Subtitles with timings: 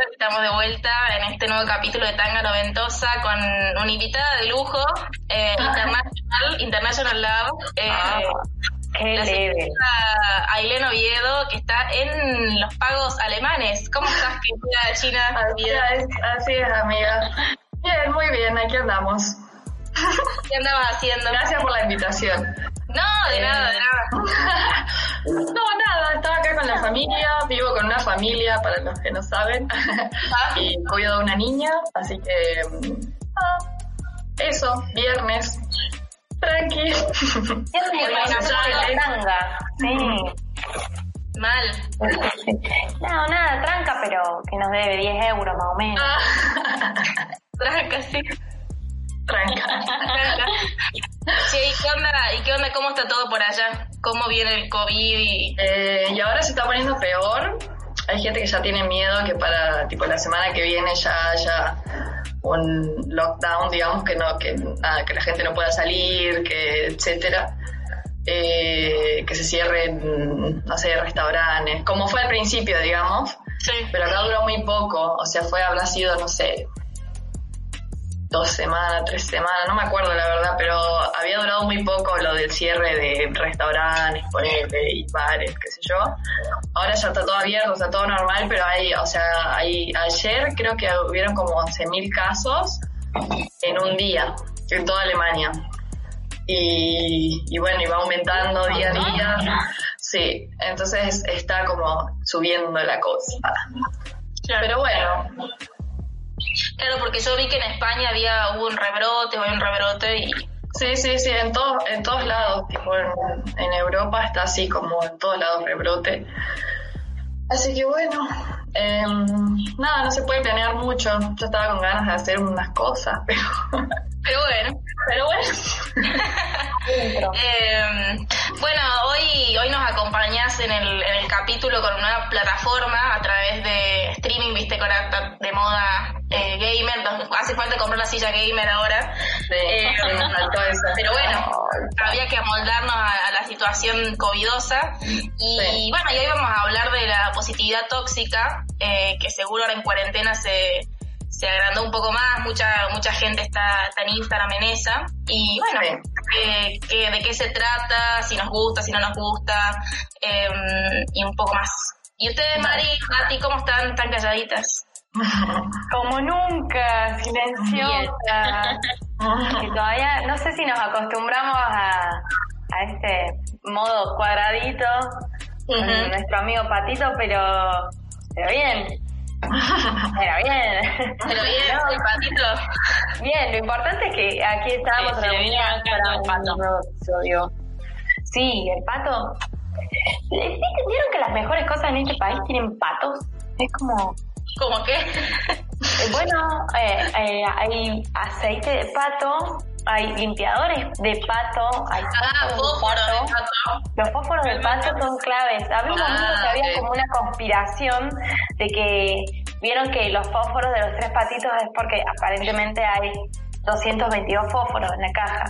[0.00, 3.34] Estamos de vuelta en este nuevo capítulo de Tanga Noventosa con
[3.82, 4.78] una invitada de lujo,
[5.28, 7.72] eh, International, International Love.
[7.76, 8.20] Eh, Ah,
[8.96, 9.68] qué la leve.
[10.54, 13.90] Ailén Oviedo, que está en los pagos alemanes.
[13.90, 15.20] ¿Cómo estás, querida China?
[15.36, 16.04] Así es,
[16.36, 17.30] así es, amiga.
[17.82, 19.34] Bien, muy bien, aquí andamos.
[20.48, 21.30] ¿Qué andabas haciendo?
[21.30, 22.54] Gracias por la invitación.
[22.88, 24.86] No, de nada, de nada.
[25.26, 29.22] No, nada, estaba acá con la familia, vivo con una familia, para los que no
[29.22, 29.68] saben,
[30.56, 32.88] y cuido de una niña, así que...
[32.88, 33.58] mm, ah,
[34.38, 35.58] eso, viernes,
[36.40, 36.92] tranqui.
[37.14, 38.38] Siempre Bueno,
[38.96, 39.58] tanga.
[39.78, 39.96] Sí.
[41.38, 41.70] Mal.
[43.00, 46.02] No, nada, tranca, pero que nos debe 10 euros más o menos.
[46.02, 48.20] Ah, Tranca, sí.
[49.28, 49.64] Tranca.
[51.50, 52.10] Sí, ¿y qué onda?
[52.38, 52.72] ¿Y qué onda?
[52.72, 53.86] ¿Cómo está todo por allá?
[54.00, 55.18] ¿Cómo viene el COVID?
[55.18, 55.56] Y...
[55.58, 57.58] Eh, y ahora se está poniendo peor.
[58.08, 61.76] Hay gente que ya tiene miedo que para tipo la semana que viene ya haya
[62.42, 67.54] un lockdown, digamos que no, que nada, que la gente no pueda salir, que etcétera.
[68.30, 73.72] Eh, que se cierren, no sé, restaurantes, como fue al principio, digamos, Sí.
[73.90, 76.66] pero acá duró muy poco, o sea, fue, habrá sido, no sé,
[78.30, 80.78] dos semanas, tres semanas, no me acuerdo la verdad, pero
[81.18, 85.96] había durado muy poco lo del cierre de restaurantes, ponele, y bares, qué sé yo.
[86.74, 90.76] Ahora ya está todo abierto, está todo normal, pero hay, o sea, hay, ayer creo
[90.76, 92.80] que hubieron como 11.000 casos
[93.62, 94.34] en un día,
[94.70, 95.50] en toda Alemania.
[96.46, 99.58] Y, y bueno, y va aumentando día a día.
[99.98, 103.36] Sí, entonces está como subiendo la cosa.
[104.46, 105.28] Pero bueno,
[106.76, 110.18] Claro, porque yo vi que en España había hubo un rebrote, o hay un rebrote
[110.18, 110.30] y
[110.74, 113.06] Sí, sí, sí, en todos, en todos lados, tipo en,
[113.56, 116.26] en Europa está así como en todos lados rebrote.
[117.48, 118.28] Así que bueno,
[118.74, 119.26] em,
[119.78, 121.10] nada, no se puede planear mucho.
[121.36, 123.40] Yo estaba con ganas de hacer unas cosas, pero,
[124.22, 124.80] pero bueno.
[125.06, 125.48] Pero bueno.
[126.88, 128.16] Eh,
[128.60, 133.62] bueno, hoy, hoy nos acompañás en el, en el capítulo con una plataforma a través
[133.64, 137.28] de streaming, viste, con la- de moda eh, gamer.
[137.40, 139.14] Hace falta comprar la silla gamer ahora.
[139.48, 139.94] Sí, Eh.
[140.96, 141.52] Pero bueno,
[142.04, 144.92] había que amoldarnos a, a la situación covidosa.
[145.02, 145.90] Y Sí.
[145.90, 149.82] bueno, y hoy vamos a hablar de la positividad tóxica, eh, que seguro ahora en
[149.82, 150.80] cuarentena se,
[151.28, 155.04] se agrandó un poco más, mucha mucha gente está, está en Instagram en esa.
[155.26, 156.00] Y bueno,
[156.42, 159.54] eh, que- de qué se trata, si nos gusta, si no nos gusta,
[160.20, 160.48] eh,
[161.14, 161.70] y un poco más.
[162.16, 163.90] ¿Y ustedes, Mari, Mati, cómo están?
[163.90, 164.84] ¿Están calladitas?
[165.92, 168.78] Como nunca, silenciosa.
[169.60, 173.32] Que todavía, no sé si nos acostumbramos a, a este
[173.64, 174.84] modo cuadradito
[175.66, 177.40] con nuestro amigo Patito, pero,
[178.36, 178.86] pero bien.
[179.40, 181.16] Pero bien.
[181.26, 183.22] Pero bien, No, el patito.
[183.22, 186.56] Bien, lo importante es que aquí estábamos Sí, reunidas para el un pato.
[186.56, 187.52] nuevo episodio.
[188.24, 189.34] Sí, el pato.
[190.28, 193.20] ¿Sí ¿Vieron que las mejores cosas en este país tienen patos?
[193.58, 194.14] Es como,
[194.58, 194.94] ¿Cómo qué?
[194.94, 199.58] eh, bueno, eh, eh, hay aceite de pato,
[199.88, 203.32] hay limpiadores de pato, hay Ah, fósforos fósforo de pato.
[203.32, 203.90] pato.
[203.96, 205.62] Los fósforos de pato son claves.
[205.70, 206.78] Había un Ah, momento que había ok.
[206.78, 208.10] como una conspiración
[208.56, 209.24] de que
[209.62, 213.10] vieron que los fósforos de los tres patitos es porque aparentemente hay
[213.64, 215.44] 222 fósforos en la caja.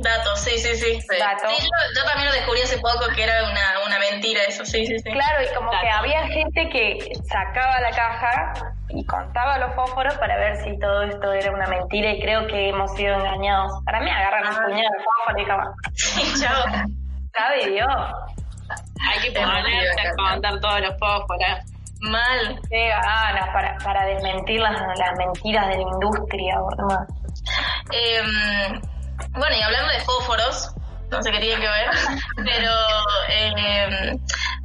[0.00, 1.00] Datos, sí, sí, sí.
[1.00, 1.18] Sí.
[1.18, 1.50] Datos.
[1.56, 4.86] Sí, yo, yo también lo descubrí hace poco que era una, una mentira eso, sí,
[4.86, 5.10] sí, sí.
[5.10, 8.52] Claro, y como que había gente que sacaba la caja
[8.90, 12.70] y contaba los fósforos para ver si todo esto era una mentira y creo que
[12.70, 13.70] hemos sido engañados.
[13.84, 14.64] Para mí agarran un Ah.
[14.64, 16.62] puñado de fósforo y como, Sí, chao.
[17.36, 17.88] sabe Dios.
[19.10, 21.58] Hay que ponerse a contar todos los fósforos.
[22.00, 22.60] Mal.
[22.70, 26.56] Qué ganas para, para desmentir las, las mentiras de la industria.
[27.92, 28.22] Eh,
[29.32, 30.74] bueno, y hablando de fósforos,
[31.10, 31.90] no sé qué tiene que ver,
[32.36, 32.72] pero
[33.28, 34.18] eh,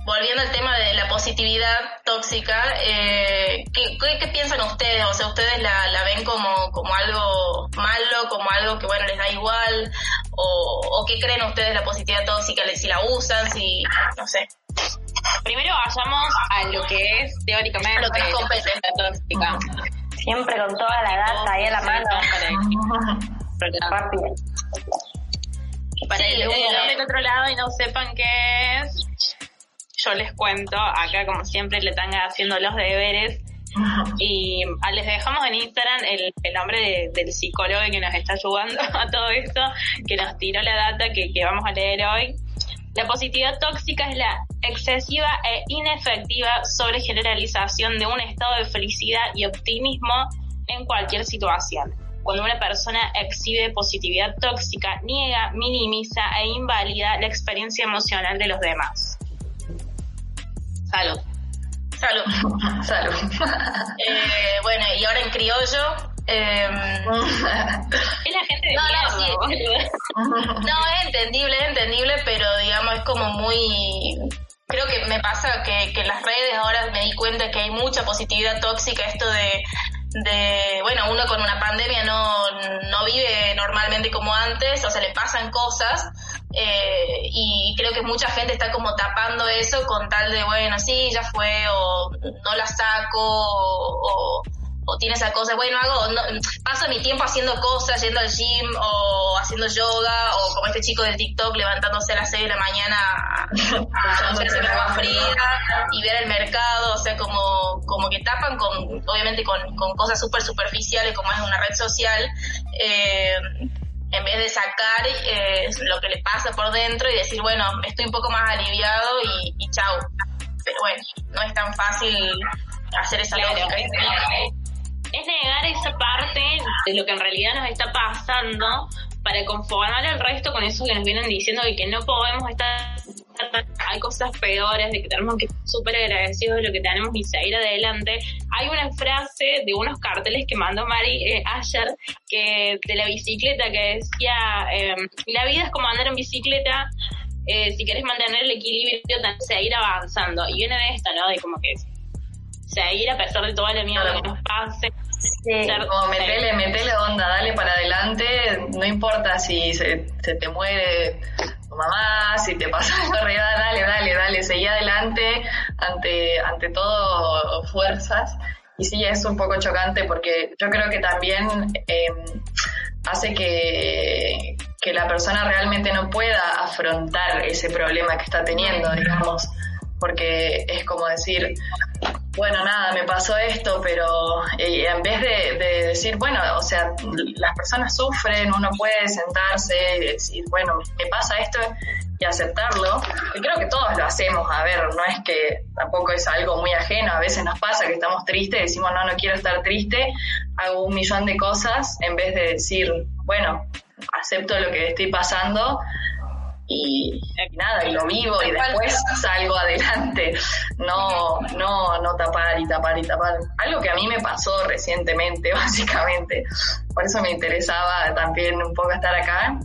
[0.06, 5.06] volviendo al tema de la positividad tóxica, eh, ¿qué, qué, qué piensan ustedes?
[5.06, 9.18] O sea, ¿ustedes la, la ven como, como algo malo, como algo que, bueno, les
[9.18, 9.92] da igual?
[10.32, 12.64] ¿O, o qué creen ustedes la positividad tóxica?
[12.76, 13.84] Si la usan, si,
[14.18, 14.48] no sé.
[15.44, 18.72] Primero vayamos a lo que es teóricamente lo que nos compete.
[18.98, 19.60] la tóxica.
[20.18, 22.06] Siempre con toda la data ahí a la mano.
[23.90, 24.36] Rápido.
[26.08, 28.24] Para Sí, que están del otro lado y no sepan qué
[28.82, 29.36] es,
[29.98, 33.40] yo les cuento, acá como siempre le están haciendo los deberes
[34.20, 38.34] y ah, les dejamos en Instagram el, el nombre de- del psicólogo que nos está
[38.34, 39.62] ayudando a todo esto,
[40.08, 42.36] que nos tiró la data que, que vamos a leer hoy.
[42.96, 49.46] La positividad tóxica es la excesiva e inefectiva sobregeneralización de un estado de felicidad y
[49.46, 50.14] optimismo
[50.68, 51.92] en cualquier situación.
[52.24, 58.60] Cuando una persona exhibe positividad tóxica, niega, minimiza e invalida la experiencia emocional de los
[58.62, 59.18] demás.
[60.90, 61.20] Salud.
[62.00, 62.84] Salud.
[62.84, 63.14] Salud.
[63.98, 66.12] Eh, bueno, y ahora en criollo.
[66.28, 66.70] eh,
[68.26, 69.26] Es la gente de No, no, sí.
[70.66, 74.18] No, es entendible, es entendible, pero digamos es como muy...
[74.68, 77.70] Creo que me pasa que, que en las redes ahora me di cuenta que hay
[77.70, 79.64] mucha positividad tóxica, esto de,
[80.14, 82.52] de bueno, uno con una pandemia no,
[82.90, 86.10] no vive normalmente como antes, o sea, le pasan cosas,
[86.54, 91.10] eh, y creo que mucha gente está como tapando eso con tal de, bueno, sí,
[91.12, 94.44] ya fue, o no la saco, o, o
[95.00, 96.22] tiene esa cosa, bueno, hago, no,
[96.64, 101.04] paso mi tiempo haciendo cosas, yendo al gym o haciendo yoga o como este chico
[101.04, 105.36] del TikTok levantándose a las 6 de la mañana a, hacerse agua fría
[105.92, 110.20] y ver el mercado, o sea, como, como que tapan con, obviamente con, con cosas
[110.20, 112.30] súper superficiales como es una red social,
[112.80, 113.36] eh,
[114.12, 118.06] en vez de sacar eh, lo que le pasa por dentro y decir, bueno, estoy
[118.06, 119.98] un poco más aliviado y, y chau.
[120.64, 122.32] Pero bueno, no es tan fácil
[123.02, 123.54] hacer esa Claro.
[123.54, 123.76] lógica.
[123.76, 124.63] es
[125.22, 126.42] negar esa parte
[126.86, 128.90] de lo que en realidad nos está pasando
[129.24, 132.94] para conformar al resto con eso que nos vienen diciendo de que no podemos estar
[133.90, 137.24] hay cosas peores, de que tenemos que estar súper agradecidos de lo que tenemos y
[137.24, 138.20] seguir adelante.
[138.52, 141.96] Hay una frase de unos carteles que mandó Mari eh, ayer
[142.28, 144.96] que de la bicicleta que decía, eh,
[145.28, 146.90] la vida es como andar en bicicleta,
[147.48, 149.00] eh, si querés mantener el equilibrio,
[149.40, 150.48] seguir avanzando.
[150.50, 151.28] Y viene de esto, ¿no?
[151.30, 151.74] De como que
[152.68, 154.92] seguir a pesar de toda la mierda que nos pase.
[155.24, 155.68] Sí.
[155.90, 158.26] Como metele, metele onda, dale para adelante,
[158.76, 161.20] no importa si se, se te muere
[161.70, 165.44] tu mamá, si te pasa algo arriba, dale, dale, dale, seguí adelante
[165.78, 168.36] ante, ante todo fuerzas.
[168.78, 171.48] Y sí, es un poco chocante porque yo creo que también
[171.88, 172.08] eh,
[173.06, 179.48] hace que, que la persona realmente no pueda afrontar ese problema que está teniendo, digamos,
[180.00, 181.54] porque es como decir,
[182.36, 186.96] bueno, nada, me pasó esto, pero eh, en vez de, de decir, bueno, o sea,
[187.36, 191.60] las personas sufren, uno puede sentarse y decir, bueno, me pasa esto
[192.20, 193.02] y aceptarlo,
[193.36, 196.72] y creo que todos lo hacemos, a ver, no es que tampoco es algo muy
[196.74, 200.14] ajeno, a veces nos pasa que estamos tristes, decimos, no, no quiero estar triste,
[200.58, 202.92] hago un millón de cosas en vez de decir,
[203.26, 203.68] bueno,
[204.20, 205.80] acepto lo que estoy pasando
[206.68, 207.22] y,
[207.54, 210.34] nada, y lo vivo y después salgo adelante,
[210.78, 213.38] no, no, no tapar y tapar y tapar.
[213.58, 216.44] Algo que a mí me pasó recientemente, básicamente,
[216.94, 219.60] por eso me interesaba también un poco estar acá,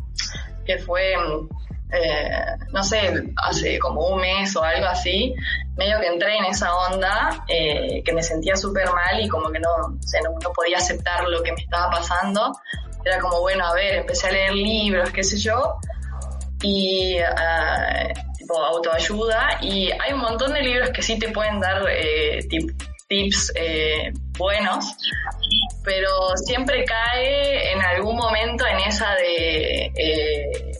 [0.66, 1.12] que fue,
[1.92, 5.34] eh, no sé, hace como un mes o algo así,
[5.76, 9.60] medio que entré en esa onda, eh, que me sentía súper mal y como que
[9.60, 12.52] no, o sea, no, no podía aceptar lo que me estaba pasando.
[13.04, 15.78] Era como, bueno, a ver, empecé a leer libros, qué sé yo,
[16.62, 19.58] y ah, tipo autoayuda.
[19.62, 22.74] Y hay un montón de libros que sí te pueden dar eh, tip-
[23.08, 24.84] tips eh, buenos
[25.82, 30.72] pero siempre cae en algún momento en esa de eh,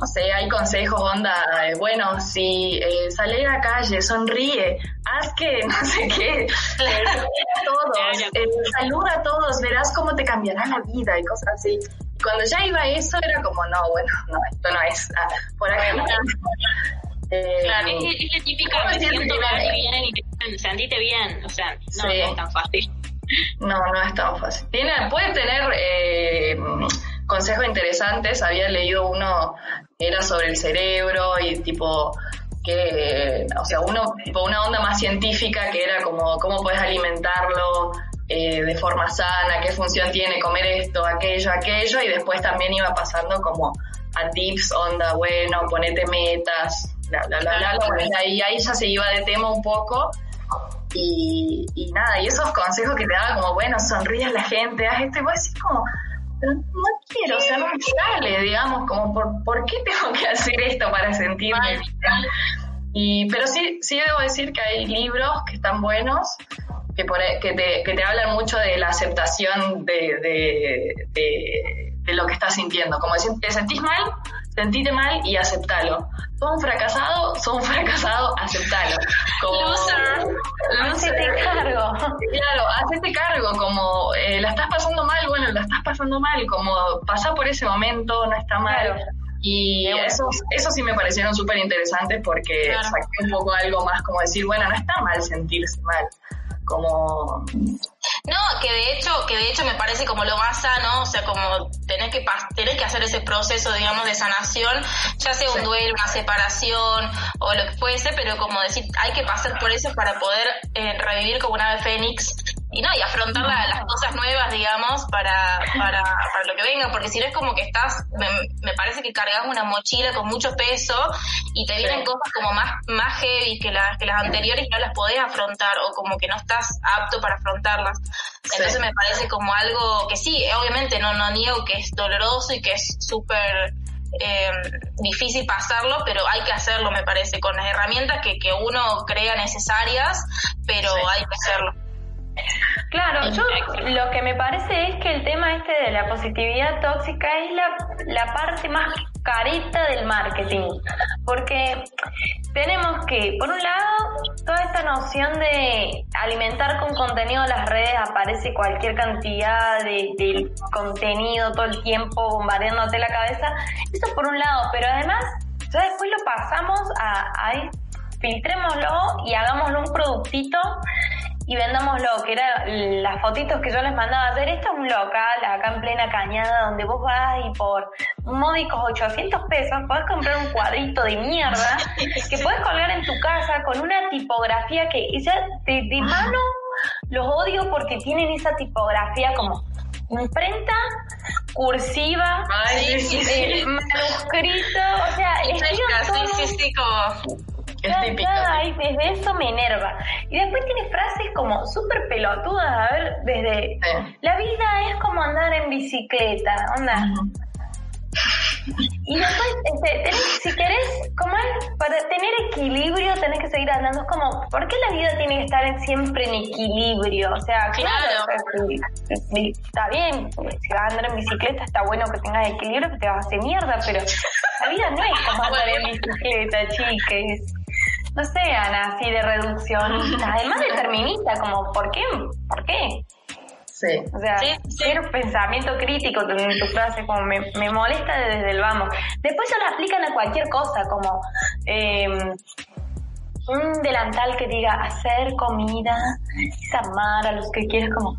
[0.00, 1.34] no sé, hay consejos, onda,
[1.66, 7.04] eh, bueno, si eh, sale a la calle, sonríe, haz que, no sé qué, eh,
[7.04, 8.46] a todos, eh,
[8.78, 11.78] saluda a todos, verás cómo te cambiará la vida y cosas así.
[12.22, 15.92] Cuando ya iba eso, era como, no, bueno, no, esto no es, ah, por acá
[15.94, 16.04] no.
[17.32, 21.44] Eh, Claro, Es, es la típica, ¿Cómo me siento mal y vienen y te bien.
[21.44, 22.00] O sea, no, Sí.
[22.02, 22.90] no es tan fácil.
[23.60, 24.68] No, no es tan fácil.
[24.72, 26.58] Tiene, puede tener eh,
[27.28, 28.42] consejos interesantes.
[28.42, 29.54] Había leído uno
[29.96, 32.10] que era sobre el cerebro y tipo
[32.64, 37.92] que, o sea, uno, tipo una onda más científica que era como cómo puedes alimentarlo
[38.32, 42.94] eh, de forma sana, qué función tiene comer esto, aquello, aquello, y después también iba
[42.94, 43.72] pasando como
[44.14, 48.24] a tips, onda, bueno, ponete metas, bla, bla, bla, bla, bla.
[48.24, 50.12] Y ahí, ya se iba de tema un poco
[50.94, 54.86] y, y nada, y esos consejos que te daba como, bueno, sonríe a la gente,
[54.86, 55.84] haz esto, y vos decís como,
[56.40, 56.62] pero no
[57.08, 60.88] quiero, o sea, no me sale, digamos, como, ¿por, ¿por qué tengo que hacer esto
[60.92, 61.82] para sentirme bien?
[62.92, 66.36] Y, pero sí, sí debo decir que hay libros que están buenos,
[67.06, 72.26] que, que, te, que te hablan mucho de la aceptación de, de, de, de lo
[72.26, 72.98] que estás sintiendo.
[72.98, 74.12] Como decir, te sentís mal,
[74.54, 76.08] sentite mal y aceptalo.
[76.38, 78.96] Sos un fracasado, sos un fracasado, aceptalo.
[79.40, 80.26] Como, Loser.
[80.82, 81.92] Hacete cargo.
[82.32, 86.72] Claro, hacete cargo, como eh, la estás pasando mal, bueno, la estás pasando mal, como
[87.06, 88.94] pasa por ese momento, no está mal.
[88.94, 89.04] Claro.
[89.42, 94.20] Y eso, eso sí me parecieron súper interesantes porque saqué un poco algo más como
[94.20, 96.06] decir, bueno, no está mal sentirse mal
[96.70, 97.44] como
[98.24, 101.24] no que de hecho que de hecho me parece como lo más sano o sea
[101.24, 102.24] como tener que
[102.54, 104.82] tener que hacer ese proceso digamos de sanación
[105.18, 107.10] ya sea un duelo una separación
[107.40, 110.96] o lo que fuese pero como decir hay que pasar por eso para poder eh,
[110.98, 112.34] revivir como una ave fénix
[112.72, 117.08] y no, y afrontar las cosas nuevas, digamos, para, para, para lo que venga, porque
[117.08, 120.94] si no es como que estás, me, parece que cargas una mochila con mucho peso
[121.54, 124.78] y te vienen cosas como más, más heavy que las, que las anteriores y no
[124.78, 127.98] las podés afrontar o como que no estás apto para afrontarlas.
[128.44, 132.62] Entonces me parece como algo que sí, obviamente no, no niego que es doloroso y
[132.62, 133.74] que es súper
[134.20, 134.50] eh,
[135.02, 139.34] difícil pasarlo, pero hay que hacerlo, me parece, con las herramientas que, que uno crea
[139.34, 140.24] necesarias,
[140.66, 141.79] pero hay que hacerlo.
[142.90, 143.42] Claro, yo
[143.90, 147.76] lo que me parece es que el tema este de la positividad tóxica es la,
[148.06, 148.92] la parte más
[149.22, 150.68] careta del marketing,
[151.24, 151.84] porque
[152.52, 153.86] tenemos que, por un lado,
[154.44, 161.52] toda esta noción de alimentar con contenido las redes, aparece cualquier cantidad de, de contenido
[161.52, 163.54] todo el tiempo bombardeándote la cabeza,
[163.92, 165.24] eso por un lado, pero además,
[165.70, 167.70] ya después lo pasamos a, a
[168.20, 170.58] filtrémoslo y hagámoslo un productito
[171.50, 174.28] y vendámoslo, que era las fotitos que yo les mandaba.
[174.28, 174.48] Hacer.
[174.48, 177.90] Esto es un local acá en plena cañada donde vos vas y por
[178.22, 183.64] módicos 800 pesos podés comprar un cuadrito de mierda que podés colgar en tu casa
[183.64, 185.34] con una tipografía que ya
[185.66, 186.38] de, de mano
[187.08, 189.64] los odio porque tienen esa tipografía como
[190.10, 190.74] imprenta
[191.52, 192.44] cursiva,
[192.76, 199.98] eh, manuscrito, o sea, sí, sí, sí, como es desde eso me enerva.
[200.28, 203.78] Y después tiene frases como súper pelotudas, a ver, desde
[204.20, 207.08] la vida es como andar en bicicleta, onda.
[209.06, 214.02] Y después, este, si querés, como es, para tener equilibrio tenés que seguir andando.
[214.02, 217.32] Es como, ¿por qué la vida tiene que estar siempre en equilibrio?
[217.32, 218.24] O sea, claro,
[219.08, 223.08] está bien, si vas a andar en bicicleta está bueno que tengas equilibrio, que te
[223.08, 224.00] vas a hacer mierda, pero
[224.60, 227.54] la vida no es como andar en bicicleta, chiques
[228.14, 229.92] no sean así de reducción,
[230.24, 232.02] además determinista, como ¿por qué?
[232.48, 233.04] ¿Por qué?
[233.66, 233.98] Sí.
[234.12, 234.38] O sea,
[234.68, 238.90] ser pensamiento crítico en tu frase, como me, me, molesta desde el vamos.
[239.22, 241.18] Después se lo aplican a cualquier cosa, como
[241.64, 242.34] em,
[243.48, 245.96] un delantal que diga hacer comida,
[246.38, 248.16] es amar a los que quieres, como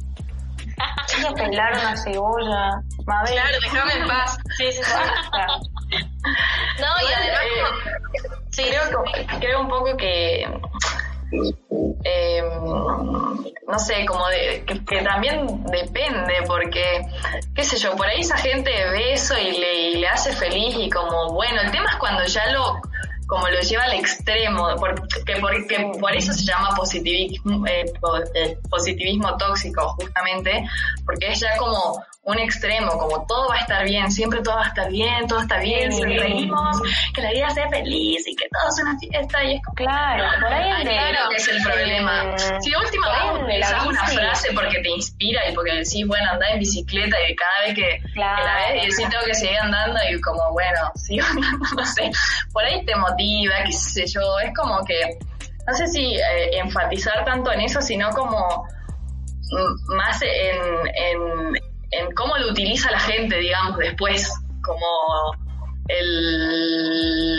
[1.36, 2.82] pelar una cebolla.
[3.06, 4.38] Claro, déjame en paz.
[4.58, 5.71] Sí, sí, sí.
[5.92, 7.42] No, y además...
[7.44, 8.02] Eh,
[8.52, 9.04] Sí, creo,
[9.40, 10.46] creo un poco que
[12.04, 12.44] eh,
[13.68, 17.02] no sé, como de, que, también depende, porque,
[17.56, 20.76] qué sé yo, por ahí esa gente ve eso y le, y le hace feliz
[20.78, 22.82] y como, bueno, el tema es cuando ya lo
[23.28, 27.86] como lo lleva al extremo, porque, porque por eso se llama positivismo, eh,
[28.36, 30.68] eh, positivismo tóxico, justamente,
[31.06, 34.66] porque es ya como un extremo, como todo va a estar bien, siempre todo va
[34.66, 36.80] a estar bien, todo está bien, si reímos,
[37.16, 40.24] que la vida sea feliz y que todo sea una fiesta y es como, claro,
[40.40, 42.38] por ahí claro que es el problema.
[42.38, 47.18] Si últimamente utilizas una frase porque te inspira y porque decís, bueno, anda en bicicleta
[47.28, 50.92] y cada vez que, la ves y decís tengo que seguir andando y como, bueno,
[50.96, 52.12] sigo andando, no sé,
[52.54, 55.18] por ahí te motiva, qué sé yo, es como que,
[55.68, 58.64] no sé si eh, enfatizar tanto en eso, sino como
[59.52, 61.61] mm, más en en
[62.16, 64.32] cómo lo utiliza la gente, digamos, después,
[64.64, 65.36] como
[65.88, 67.32] el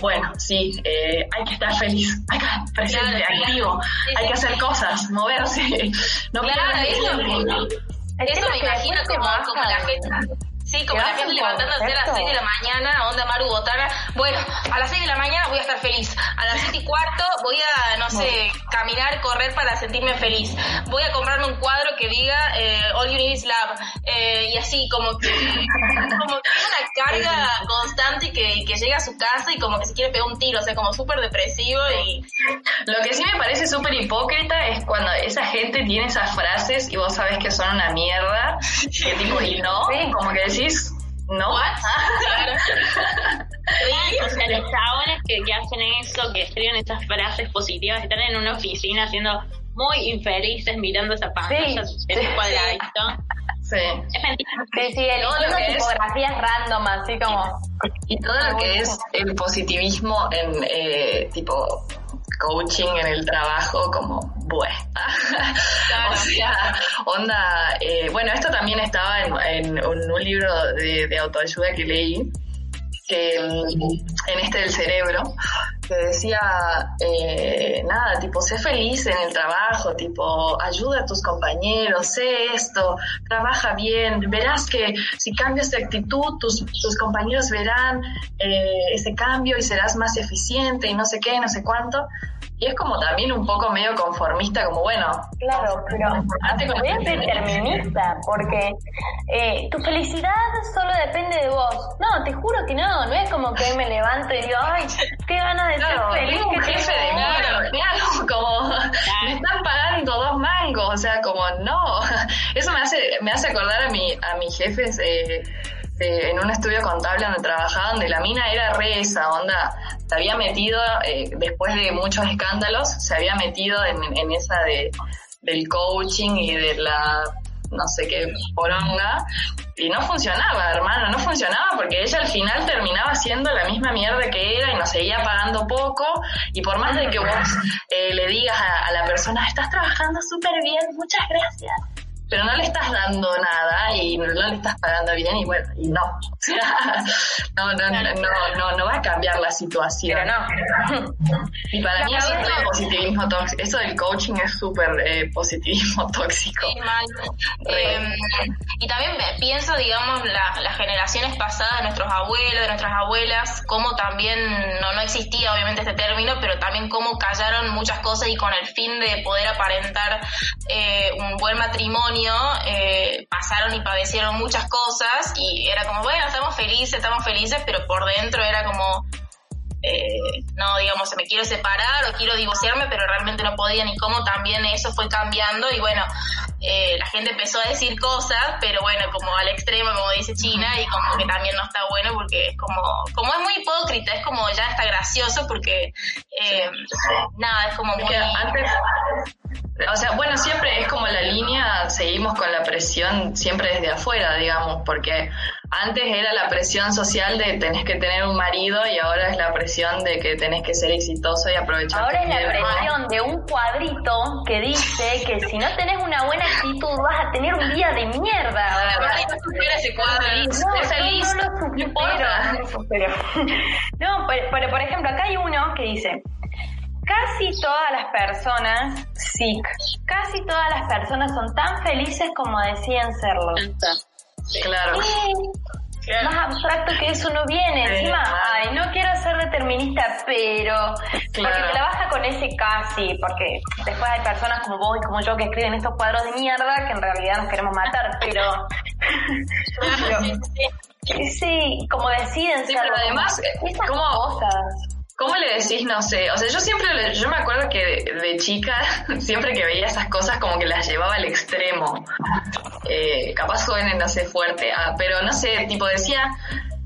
[0.00, 3.80] bueno, sí, eh, hay que estar feliz, hay que estar presente, activo,
[4.16, 5.62] hay que hacer cosas, moverse.
[6.32, 10.08] No claro, eso, eso me imagino como, como la gente
[10.70, 13.88] Sí, como la gente levantándose a las 6 de la mañana, onda Maru Botana.
[14.14, 14.38] Bueno,
[14.70, 16.14] a las 6 de la mañana voy a estar feliz.
[16.36, 20.54] A las 7 y cuarto voy a, no sé, caminar, correr para sentirme feliz.
[20.90, 23.80] Voy a comprarme un cuadro que diga eh, All You Need Is Love.
[24.04, 29.00] Eh, y así, como que, como que tiene una carga constante que, que llega a
[29.00, 30.60] su casa y como que se quiere pegar un tiro.
[30.60, 32.20] O sea, como súper depresivo y...
[32.86, 36.96] Lo que sí me parece súper hipócrita es cuando esa gente tiene esas frases y
[36.96, 38.58] vos sabes que son una mierda.
[38.82, 40.40] Que tipo, y no, como que
[41.28, 41.54] ¿no?
[43.68, 44.26] Claro.
[44.26, 48.36] o sea, los chabones que, que hacen eso, que escriben estas frases positivas, están en
[48.36, 49.42] una oficina haciendo
[49.74, 53.24] muy infelices mirando esa pantalla, sí, ese cuadradito.
[53.62, 53.76] Sí.
[53.76, 54.50] Es mentira.
[54.72, 57.60] Sí, sí, el, tipografías random, así como.
[58.06, 61.86] Y todo lo que es el positivismo en eh, tipo
[62.38, 64.74] coaching en el trabajo como bueno.
[66.10, 72.32] o sea, onda, eh, bueno, esto también estaba en, un libro de, autoayuda que leí,
[73.06, 75.22] que mm, en este del cerebro,
[75.88, 76.38] que decía,
[77.00, 82.96] eh, nada, tipo, sé feliz en el trabajo, tipo, ayuda a tus compañeros, sé esto,
[83.26, 88.02] trabaja bien, verás que si cambias de actitud, tus, tus compañeros verán
[88.38, 92.06] eh, ese cambio y serás más eficiente y no sé qué, no sé cuánto.
[92.60, 95.06] Y es como también un poco medio conformista, como bueno.
[95.38, 96.08] Claro, pero
[96.84, 98.72] es determinista, porque
[99.28, 100.32] eh, tu felicidad
[100.74, 101.96] solo depende de vos.
[102.00, 104.84] No, te juro que no, no es como que me levanto y digo, ay,
[105.28, 106.42] qué ganas de ser feliz.
[106.46, 108.68] Un jefe de claro, claro, como
[109.24, 112.00] me están pagando dos mangos, o sea, como no.
[112.56, 114.98] Eso me hace, me hace acordar a mi, a mis jefes.
[114.98, 115.44] Eh,
[116.00, 119.74] en un estudio contable donde trabajaba, donde la mina era re esa onda,
[120.06, 124.90] se había metido, eh, después de muchos escándalos, se había metido en, en esa de,
[125.42, 127.22] del coaching y de la
[127.70, 129.24] no sé qué poronga,
[129.76, 134.30] y no funcionaba, hermano, no funcionaba porque ella al final terminaba siendo la misma mierda
[134.30, 136.04] que era y nos seguía pagando poco,
[136.52, 137.28] y por más de que vos
[137.90, 141.72] eh, le digas a, a la persona, estás trabajando súper bien, muchas gracias,
[142.28, 145.88] pero no le estás dando nada y no le estás pagando bien y bueno, y
[145.88, 146.00] no.
[146.38, 147.04] O sea,
[147.56, 148.14] no, no, no,
[148.56, 150.18] no, no, va a cambiar la situación.
[150.22, 151.14] Pero no.
[151.72, 153.62] Y para mí eso es positivismo tóxico.
[153.62, 156.66] Eso del coaching es súper eh, positivismo tóxico.
[156.66, 157.04] Sí, mal.
[157.68, 158.14] Eh,
[158.78, 163.94] y también pienso, digamos, la, las generaciones pasadas, de nuestros abuelos, de nuestras abuelas, cómo
[163.96, 164.38] también,
[164.80, 168.66] no, no existía obviamente este término, pero también cómo callaron muchas cosas y con el
[168.68, 170.20] fin de poder aparentar
[170.68, 172.17] eh, un buen matrimonio
[172.66, 177.86] eh, pasaron y padecieron muchas cosas y era como, bueno, estamos felices, estamos felices, pero
[177.86, 179.06] por dentro era como,
[179.82, 184.24] eh, no, digamos, me quiero separar o quiero divorciarme, pero realmente no podía ni cómo
[184.24, 186.04] también eso fue cambiando y bueno,
[186.60, 190.68] eh, la gente empezó a decir cosas, pero bueno, como al extremo, como dice China,
[190.80, 192.82] y como que también no está bueno porque es como,
[193.14, 195.92] como es muy hipócrita, es como ya está gracioso porque,
[197.36, 198.14] nada, es como muy...
[198.14, 198.70] Antes,
[199.92, 204.34] o sea, bueno, siempre es como la línea, seguimos con la presión siempre desde afuera,
[204.34, 205.30] digamos, porque
[205.70, 209.52] antes era la presión social de tenés que tener un marido y ahora es la
[209.52, 212.02] presión de que tenés que ser exitoso y aprovechar.
[212.02, 216.44] Ahora es la presión de un cuadrito que dice que si no tenés una buena
[216.44, 218.66] actitud vas a tener un día de mierda.
[219.76, 220.26] ese cuadro,
[223.98, 226.22] no, no, pero por ejemplo, acá hay uno que dice,
[227.04, 229.60] casi todas las personas, sí,
[230.06, 233.54] casi todas las personas son tan felices como decían serlo.
[234.62, 234.98] Claro.
[236.24, 237.84] Más abstracto que eso no viene.
[237.84, 243.60] Encima, ay, no quiero ser determinista, pero porque te la baja con ese casi, porque
[243.84, 246.92] después hay personas como vos y como yo que escriben estos cuadros de mierda que
[246.92, 248.66] en realidad nos queremos matar, pero,
[251.30, 253.40] sí, como deciden sí, pero además,
[253.86, 254.87] como cosas
[255.28, 256.30] ¿Cómo le decís, no sé?
[256.30, 258.74] O sea, yo siempre, yo me acuerdo que de, chica,
[259.18, 262.02] siempre que veía esas cosas, como que las llevaba al extremo.
[262.88, 264.72] Eh, capaz jóvenes, no sé, fuerte.
[264.74, 266.30] Ah, pero no sé, tipo decía,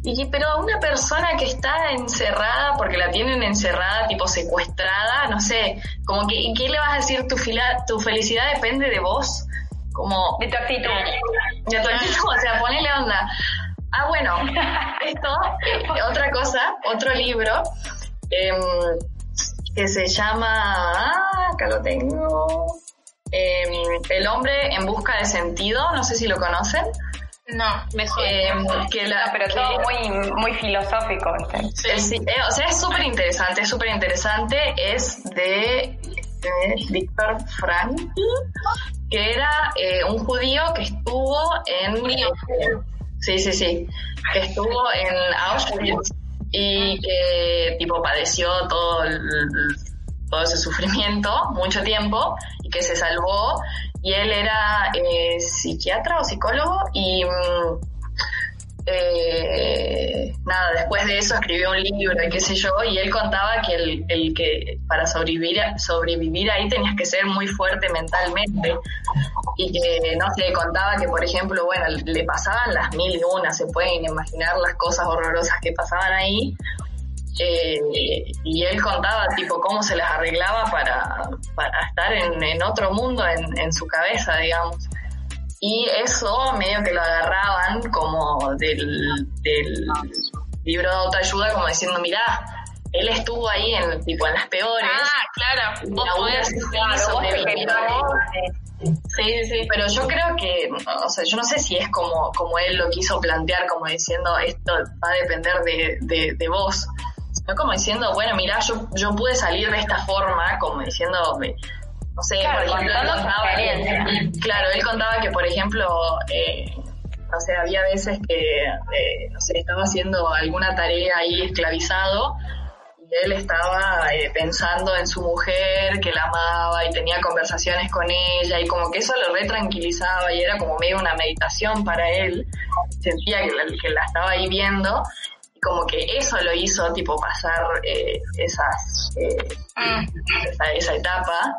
[0.02, 5.80] y, pero una persona que está encerrada, porque la tienen encerrada, tipo secuestrada, no sé,
[6.04, 7.28] como que, ¿qué le vas a decir?
[7.28, 9.46] Tu, fila, tu felicidad depende de vos.
[9.92, 10.36] Como...
[10.40, 10.90] De tu actitud.
[11.68, 13.30] De tu actitud, o sea, ponele onda.
[13.92, 14.34] Ah, bueno,
[15.06, 15.28] esto,
[15.64, 17.62] eh, otra cosa, otro libro
[18.32, 18.60] Em,
[19.74, 22.66] que se llama, ah, acá lo tengo,
[23.30, 23.72] em,
[24.10, 26.84] El hombre en busca de sentido, no sé si lo conocen.
[27.48, 27.64] No,
[27.94, 28.48] me suena.
[28.48, 31.30] Em, que la, pero todo muy, muy filosófico.
[31.74, 32.16] Sí.
[32.16, 34.56] Eh, o sea, es súper interesante, es súper interesante.
[34.76, 35.98] Es de,
[36.90, 38.00] Víctor Frank,
[39.10, 41.96] que era eh, un judío que estuvo en...
[43.20, 43.86] sí, sí, sí.
[44.32, 46.12] Que estuvo en Auschwitz
[46.52, 48.98] y que tipo padeció todo,
[50.30, 53.60] todo ese sufrimiento mucho tiempo y que se salvó.
[54.02, 58.51] Y él era eh, psiquiatra o psicólogo y mm,
[58.86, 63.74] eh, nada, después de eso escribió un libro qué sé yo, y él contaba que
[63.74, 68.76] el, el, que para sobrevivir, sobrevivir ahí tenías que ser muy fuerte mentalmente.
[69.56, 73.52] Y que, no sé, contaba que, por ejemplo, bueno, le pasaban las mil y una,
[73.52, 76.56] se pueden imaginar las cosas horrorosas que pasaban ahí,
[77.38, 77.80] eh,
[78.44, 83.24] y él contaba tipo cómo se las arreglaba para, para estar en, en otro mundo
[83.26, 84.88] en, en su cabeza, digamos
[85.64, 89.86] y eso medio que lo agarraban como del, del
[90.64, 94.90] libro de autoayuda como diciendo, mirá, él estuvo ahí en tipo en las peores.
[94.92, 95.94] Ah, claro.
[95.94, 96.48] Vos podés,
[99.16, 99.68] Sí, sí.
[99.68, 100.68] Pero yo creo que,
[101.04, 104.36] o sea, yo no sé si es como, como él lo quiso plantear, como diciendo,
[104.38, 106.88] esto va a depender de, de, de vos.
[107.30, 111.38] Sino como diciendo, bueno, mira, yo, yo pude salir de esta forma, como diciendo,
[112.14, 115.88] no sé, Claro, por ejemplo, él contaba que- claro, él contaba que, por ejemplo,
[116.32, 116.64] eh,
[117.30, 122.36] no sé, había veces que, eh, no sé, estaba haciendo alguna tarea ahí esclavizado
[122.98, 128.04] y él estaba eh, pensando en su mujer, que la amaba y tenía conversaciones con
[128.10, 132.08] ella y como que eso lo re tranquilizaba y era como medio una meditación para
[132.10, 132.46] él.
[133.00, 135.02] Sentía que la, que la estaba ahí viendo
[135.54, 139.36] y como que eso lo hizo tipo pasar eh, esas eh,
[139.74, 140.04] Mm.
[140.48, 141.56] esa, esa etapa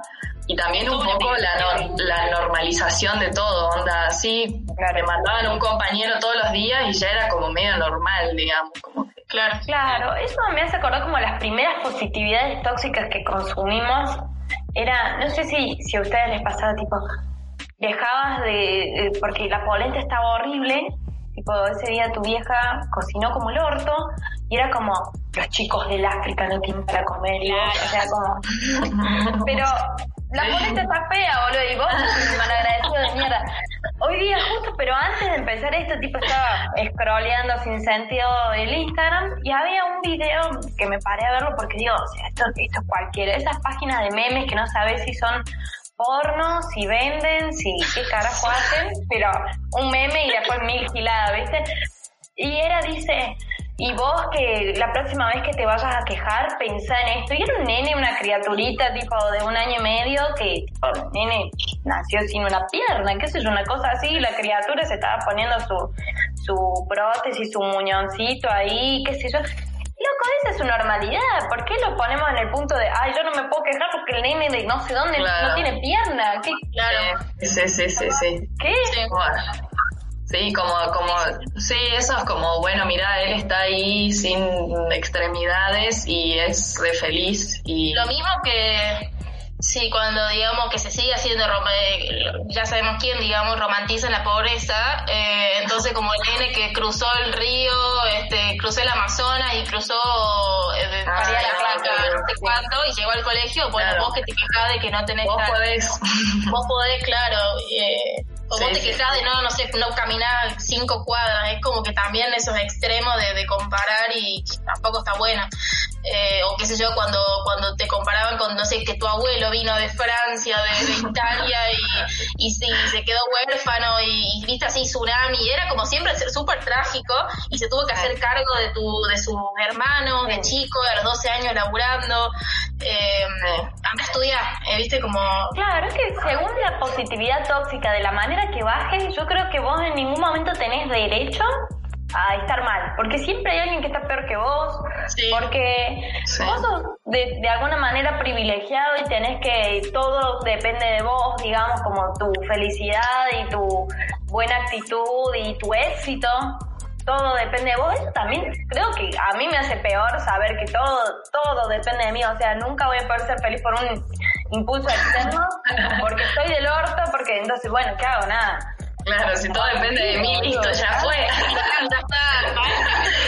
[0.47, 5.59] y también un poco la, nor- la normalización de todo, onda así, me mandaban un
[5.59, 9.57] compañero todos los días y ya era como medio normal, digamos, como que Claro.
[9.65, 14.15] Claro, eso me hace acordar como las primeras positividades tóxicas que consumimos.
[14.75, 16.95] Era, no sé si, si a ustedes les pasaba, tipo,
[17.79, 20.87] dejabas de, de- porque la polenta estaba horrible,
[21.33, 23.91] tipo, ese día tu vieja cocinó como el orto,
[24.49, 24.93] y era como,
[25.35, 29.65] los chicos del África no tienen para comer, y vos, o sea, como, pero
[30.33, 33.45] la polenta está fea, boludo, y vos sos malagradecido de mierda.
[33.99, 39.39] Hoy día justo, pero antes de empezar esto, tipo estaba scrolleando sin sentido el Instagram
[39.43, 42.81] y había un video que me paré a verlo porque digo, o sea, esto, esto
[42.81, 45.43] es cualquiera, esas páginas de memes que no sabes si son
[45.95, 49.29] porno, si venden, si qué carajo hacen, pero
[49.73, 51.63] un meme y después mil giladas, ¿viste?
[52.35, 53.37] Y era, dice,
[53.77, 57.33] y vos que la próxima vez que te vayas a quejar, pensá en esto.
[57.33, 61.01] Y era un nene, una criaturita tipo de un año y medio que, tipo, el
[61.11, 61.49] nene
[61.83, 65.17] nació sin una pierna, qué sé yo, una cosa así, y la criatura se estaba
[65.25, 65.93] poniendo su,
[66.45, 69.39] su prótesis, su muñoncito ahí, qué sé yo.
[69.39, 71.47] Loco, esa es su normalidad.
[71.49, 74.17] ¿Por qué lo ponemos en el punto de, ay, yo no me puedo quejar porque
[74.17, 75.47] el nene de no sé dónde Claro.
[75.49, 76.41] no tiene pierna?
[76.43, 76.51] ¿Qué?
[76.73, 77.19] Claro.
[77.39, 78.39] sí, sí, sí, sí.
[78.59, 78.73] ¿Qué?
[78.91, 78.99] Sí.
[79.09, 79.69] Bueno,
[80.33, 81.15] sí, como, como,
[81.57, 84.43] sí, eso es como, bueno, mira, él está ahí sin
[84.91, 89.09] extremidades y es re feliz y Lo mismo que
[89.59, 95.05] sí, cuando digamos que se sigue haciendo, eh, ya sabemos quién, digamos, romantiza la pobreza,
[95.07, 97.71] eh, entonces como el nene que cruzó el río,
[98.19, 99.93] este, cruzó el Amazonas y cruzó
[100.75, 104.05] eh, Ah, María la claro, no sé cuánto, y llegó al colegio, bueno, Claro.
[104.05, 105.87] vos que te quejás de que no tenés vos tal- podés.
[106.51, 107.37] vos podés, claro,
[107.71, 108.87] eh, o Sí, vos te sí.
[108.87, 113.33] de no, no sé, no caminar cinco cuadras, es como que también esos extremos de,
[113.33, 115.43] de comparar y tampoco está bueno.
[116.03, 119.49] Eh, o qué sé yo, cuando, cuando te comparaban con, no sé, que tu abuelo
[119.51, 124.65] vino de Francia, de, de Italia y, y, sí, se quedó huérfano y, y viste
[124.65, 127.13] así tsunami, era como siempre ser súper trágico
[127.49, 129.35] y se tuvo que hacer cargo de tu de sus
[129.69, 132.31] hermanos, de chico, a los 12 años laburando,
[132.81, 133.23] eh,
[133.55, 135.19] anda a estudiar, eh, viste, como...
[135.53, 139.59] Claro, es que según la positividad tóxica, de la manera que bajes, yo creo que
[139.59, 141.43] vos en ningún momento tenés derecho
[142.13, 144.77] a estar mal, porque siempre hay alguien que está peor que vos,
[145.09, 145.29] Sí.
[145.31, 146.43] porque Sí.
[146.43, 151.81] vos sos de, de alguna manera privilegiado y tenés que, todo depende de vos, digamos,
[151.81, 153.87] como tu felicidad y tu
[154.25, 156.27] buena actitud y tu éxito.
[157.05, 160.71] Todo depende de vos, eso también creo que a mí me hace peor saber que
[160.71, 160.99] todo,
[161.33, 164.05] todo depende de mí, o sea, nunca voy a poder ser feliz por un
[164.51, 165.45] impulso externo,
[165.99, 168.25] porque estoy del orto, porque entonces, bueno, ¿qué hago?
[168.27, 168.73] Nada.
[169.05, 171.15] Claro, si todo depende de mí, listo, ya fue.
[171.91, 172.23] ya está.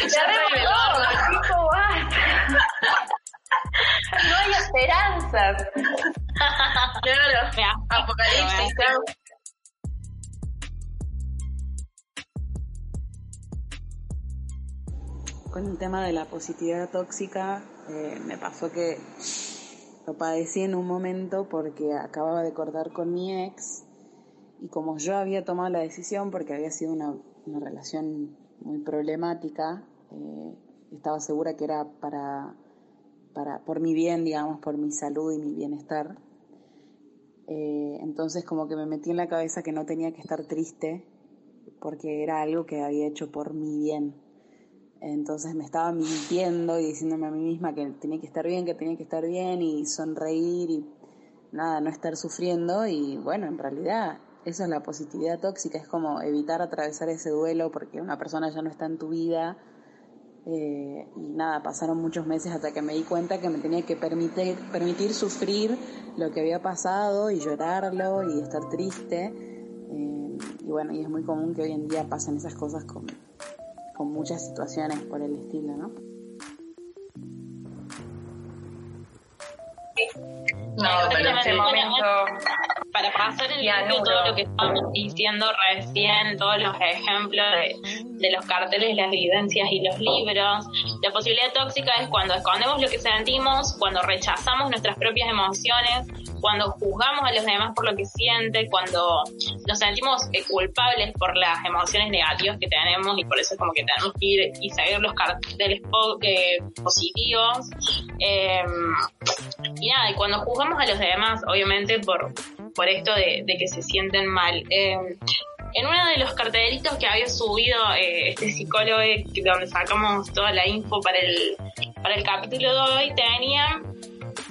[0.08, 0.22] ya
[0.70, 1.65] horno.
[4.30, 5.64] No hay esperanzas.
[7.04, 7.86] Claro.
[7.90, 9.00] Apocalipsis, claro.
[15.52, 18.98] Con el tema de la positividad tóxica, eh, me pasó que
[20.06, 23.86] lo padecí en un momento porque acababa de cortar con mi ex
[24.60, 27.14] y como yo había tomado la decisión porque había sido una,
[27.46, 30.56] una relación muy problemática, eh,
[30.96, 32.56] estaba segura que era para,
[33.34, 36.18] para, por mi bien, digamos, por mi salud y mi bienestar.
[37.48, 41.06] Eh, entonces como que me metí en la cabeza que no tenía que estar triste
[41.80, 44.16] porque era algo que había hecho por mi bien.
[45.02, 48.74] Entonces me estaba mintiendo y diciéndome a mí misma que tenía que estar bien, que
[48.74, 50.86] tenía que estar bien y sonreír y
[51.52, 52.88] nada, no estar sufriendo.
[52.88, 57.72] Y bueno, en realidad eso es la positividad tóxica, es como evitar atravesar ese duelo
[57.72, 59.58] porque una persona ya no está en tu vida.
[60.48, 63.96] Eh, y nada, pasaron muchos meses hasta que me di cuenta que me tenía que
[63.96, 65.76] permitir, permitir sufrir
[66.18, 69.26] lo que había pasado y llorarlo y estar triste.
[69.26, 73.08] Eh, y bueno, y es muy común que hoy en día pasen esas cosas con,
[73.96, 75.92] con muchas situaciones por el estilo, ¿no?
[80.78, 81.56] No, en pero ese sí.
[81.56, 82.06] momento
[82.92, 88.46] para pasar en limpio todo lo que estamos diciendo recién, todos los ejemplos de, los
[88.46, 90.66] carteles, las evidencias y los libros.
[91.02, 96.08] La posibilidad tóxica es cuando escondemos lo que sentimos, cuando rechazamos nuestras propias emociones,
[96.42, 99.24] cuando juzgamos a los demás por lo que sienten, cuando
[99.68, 103.72] nos sentimos eh, culpables por las emociones negativas que tenemos y por eso es como
[103.74, 105.82] que tenemos que ir y seguir los carteles
[106.22, 107.70] eh, positivos.
[108.20, 108.94] Em,
[109.82, 112.34] y nada, y cuando juzgamos a los demás, obviamente por,
[112.74, 114.64] por esto de, que se sienten mal.
[114.70, 115.18] Em,
[115.76, 119.02] en uno de los cartelitos que había subido eh, este psicólogo,
[119.44, 121.58] donde sacamos toda la info para el,
[122.02, 123.82] para el capítulo de hoy, tenía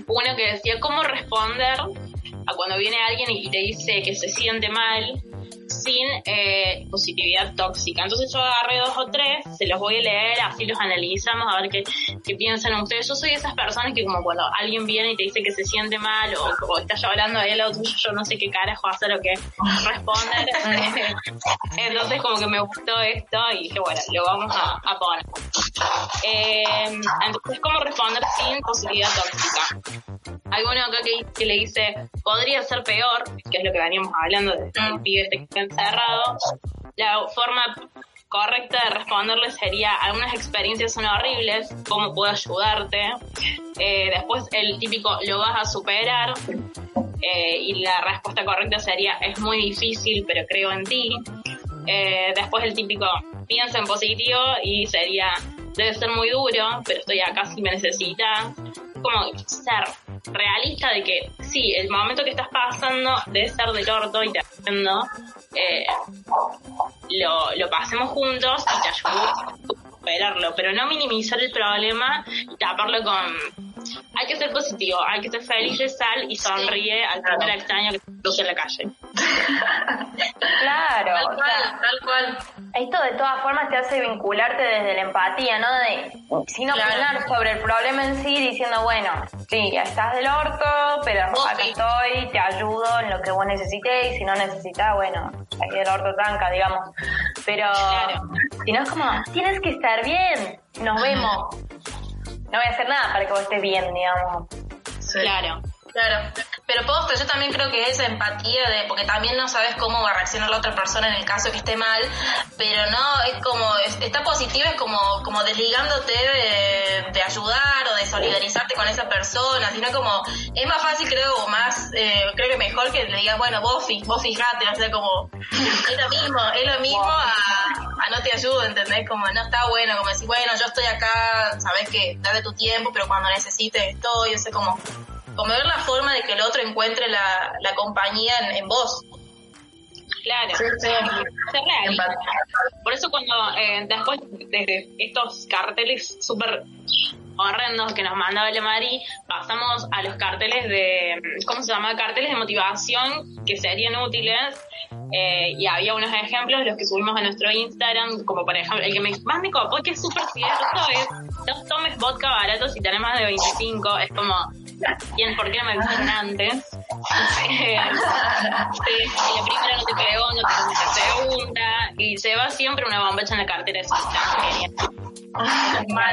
[0.06, 4.68] uno que decía cómo responder a cuando viene alguien y te dice que se siente
[4.68, 5.22] mal
[5.68, 8.02] sin eh, positividad tóxica.
[8.02, 11.60] Entonces yo agarré dos o tres, se los voy a leer, así los analizamos, a
[11.60, 11.84] ver qué,
[12.24, 13.08] qué piensan ustedes.
[13.08, 15.64] Yo soy de esas personas que como cuando alguien viene y te dice que se
[15.64, 18.88] siente mal o, o está llorando de él o tuyo, yo no sé qué carajo
[18.88, 19.34] hacer o qué
[19.84, 20.48] responder.
[21.76, 25.24] Entonces como que me gustó esto y dije, bueno, lo vamos a, poner.
[26.22, 26.62] Eh,
[27.26, 30.40] entonces, ¿cómo responder sin positividad tóxica?
[30.50, 30.98] Alguno acá
[31.34, 34.70] que, le dice, podría ser peor, que es lo que veníamos hablando de
[35.02, 36.38] pibe este encerrado.
[36.96, 37.74] La forma
[38.28, 43.00] correcta de responderle sería, algunas experiencias son horribles, ¿cómo puedo ayudarte?
[43.78, 46.34] Eh, después el típico, lo vas a superar.
[47.22, 51.10] Eh, y la respuesta correcta sería, es muy difícil, pero creo en ti.
[51.86, 53.06] Eh, después el típico,
[53.46, 55.32] piensa en positivo y sería,
[55.76, 58.52] debe ser muy duro, pero estoy acá si me necesitas.
[58.94, 59.84] Como ser
[60.32, 64.40] realista de que sí, el momento que estás pasando debe ser del orto y te
[64.58, 65.04] entiendo,
[65.54, 65.84] eh,
[67.10, 69.56] lo, lo pasemos juntos y te ayudo a
[69.90, 73.73] superarlo, pero no minimizar el problema y taparlo con
[74.14, 77.92] hay que ser positivo, hay que ser feliz de sal y sonríe al primer extraño
[77.92, 78.90] que te cruce en la calle.
[80.60, 82.38] claro, tal cual, tal cual.
[82.74, 85.72] Esto de todas formas te hace vincularte desde la empatía, ¿no?
[85.74, 86.12] De
[86.48, 89.10] sin opinar sobre el problema en sí, diciendo, bueno,
[89.48, 90.64] sí, ya estás del orto,
[91.04, 95.30] pero acá estoy, te ayudo en lo que vos necesites y si no necesitas, bueno,
[95.62, 96.90] aquí del orto tranca, digamos.
[97.44, 97.68] Pero
[98.64, 101.56] si no es como, tienes que estar bien, nos vemos
[102.54, 104.46] no voy a hacer nada para que vos estés bien, digamos.
[105.12, 105.60] Claro.
[105.94, 106.28] Claro,
[106.66, 110.10] pero posta, yo también creo que es empatía de, porque también no sabes cómo va
[110.10, 112.02] a reaccionar la otra persona en el caso que esté mal,
[112.58, 113.64] pero no, es como,
[114.00, 116.12] está positivo, es como, como desligándote
[117.12, 121.46] de, ayudar o de solidarizarte con esa persona, sino como, es más fácil creo, o
[121.46, 125.30] más, eh, creo que mejor que le digas, bueno, vos, vos fijate, o sea, como,
[125.32, 129.08] es lo mismo, es lo mismo a, a no te ayudo, ¿entendés?
[129.08, 132.90] Como, no está bueno, como decir, bueno, yo estoy acá, sabes que dale tu tiempo,
[132.92, 134.76] pero cuando necesites estoy, o sea, como,
[135.34, 139.02] como ver la forma de que el otro encuentre la, la compañía en, vos.
[140.22, 140.54] Claro,
[142.82, 146.64] Por eso cuando eh, después de estos carteles súper
[147.36, 151.96] horrendos que nos mandaba la Mari, pasamos a los carteles de, ¿cómo se llama?
[151.96, 154.58] Carteles de motivación que serían útiles.
[155.12, 158.92] Eh, y había unos ejemplos, los que subimos a nuestro Instagram, como por ejemplo, el
[158.92, 161.08] que más me copó, que es súper cierto, es
[161.46, 163.98] no tomes vodka barato si tenés más de 25.
[163.98, 164.34] Es como,
[165.36, 166.64] ¿por qué no me dijeron antes?
[167.50, 173.04] Eh, la primera no te pegó, no te la segunda, y se va siempre una
[173.06, 174.88] bombacha en la cartera, eso está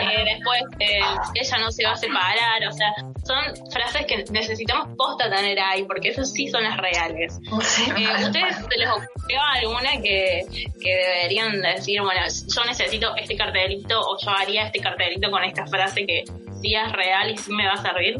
[0.01, 0.99] eh, después eh,
[1.35, 2.91] ella no se va a separar, o sea,
[3.23, 7.39] son frases que necesitamos posta tener ahí, porque esas sí son las reales.
[7.97, 10.41] Eh, ¿Ustedes se les ocurrió alguna que,
[10.81, 15.67] que deberían decir, bueno, yo necesito este cartelito o yo haría este cartelito con esta
[15.67, 16.23] frase que
[16.61, 18.19] sí es real y sí me va a servir?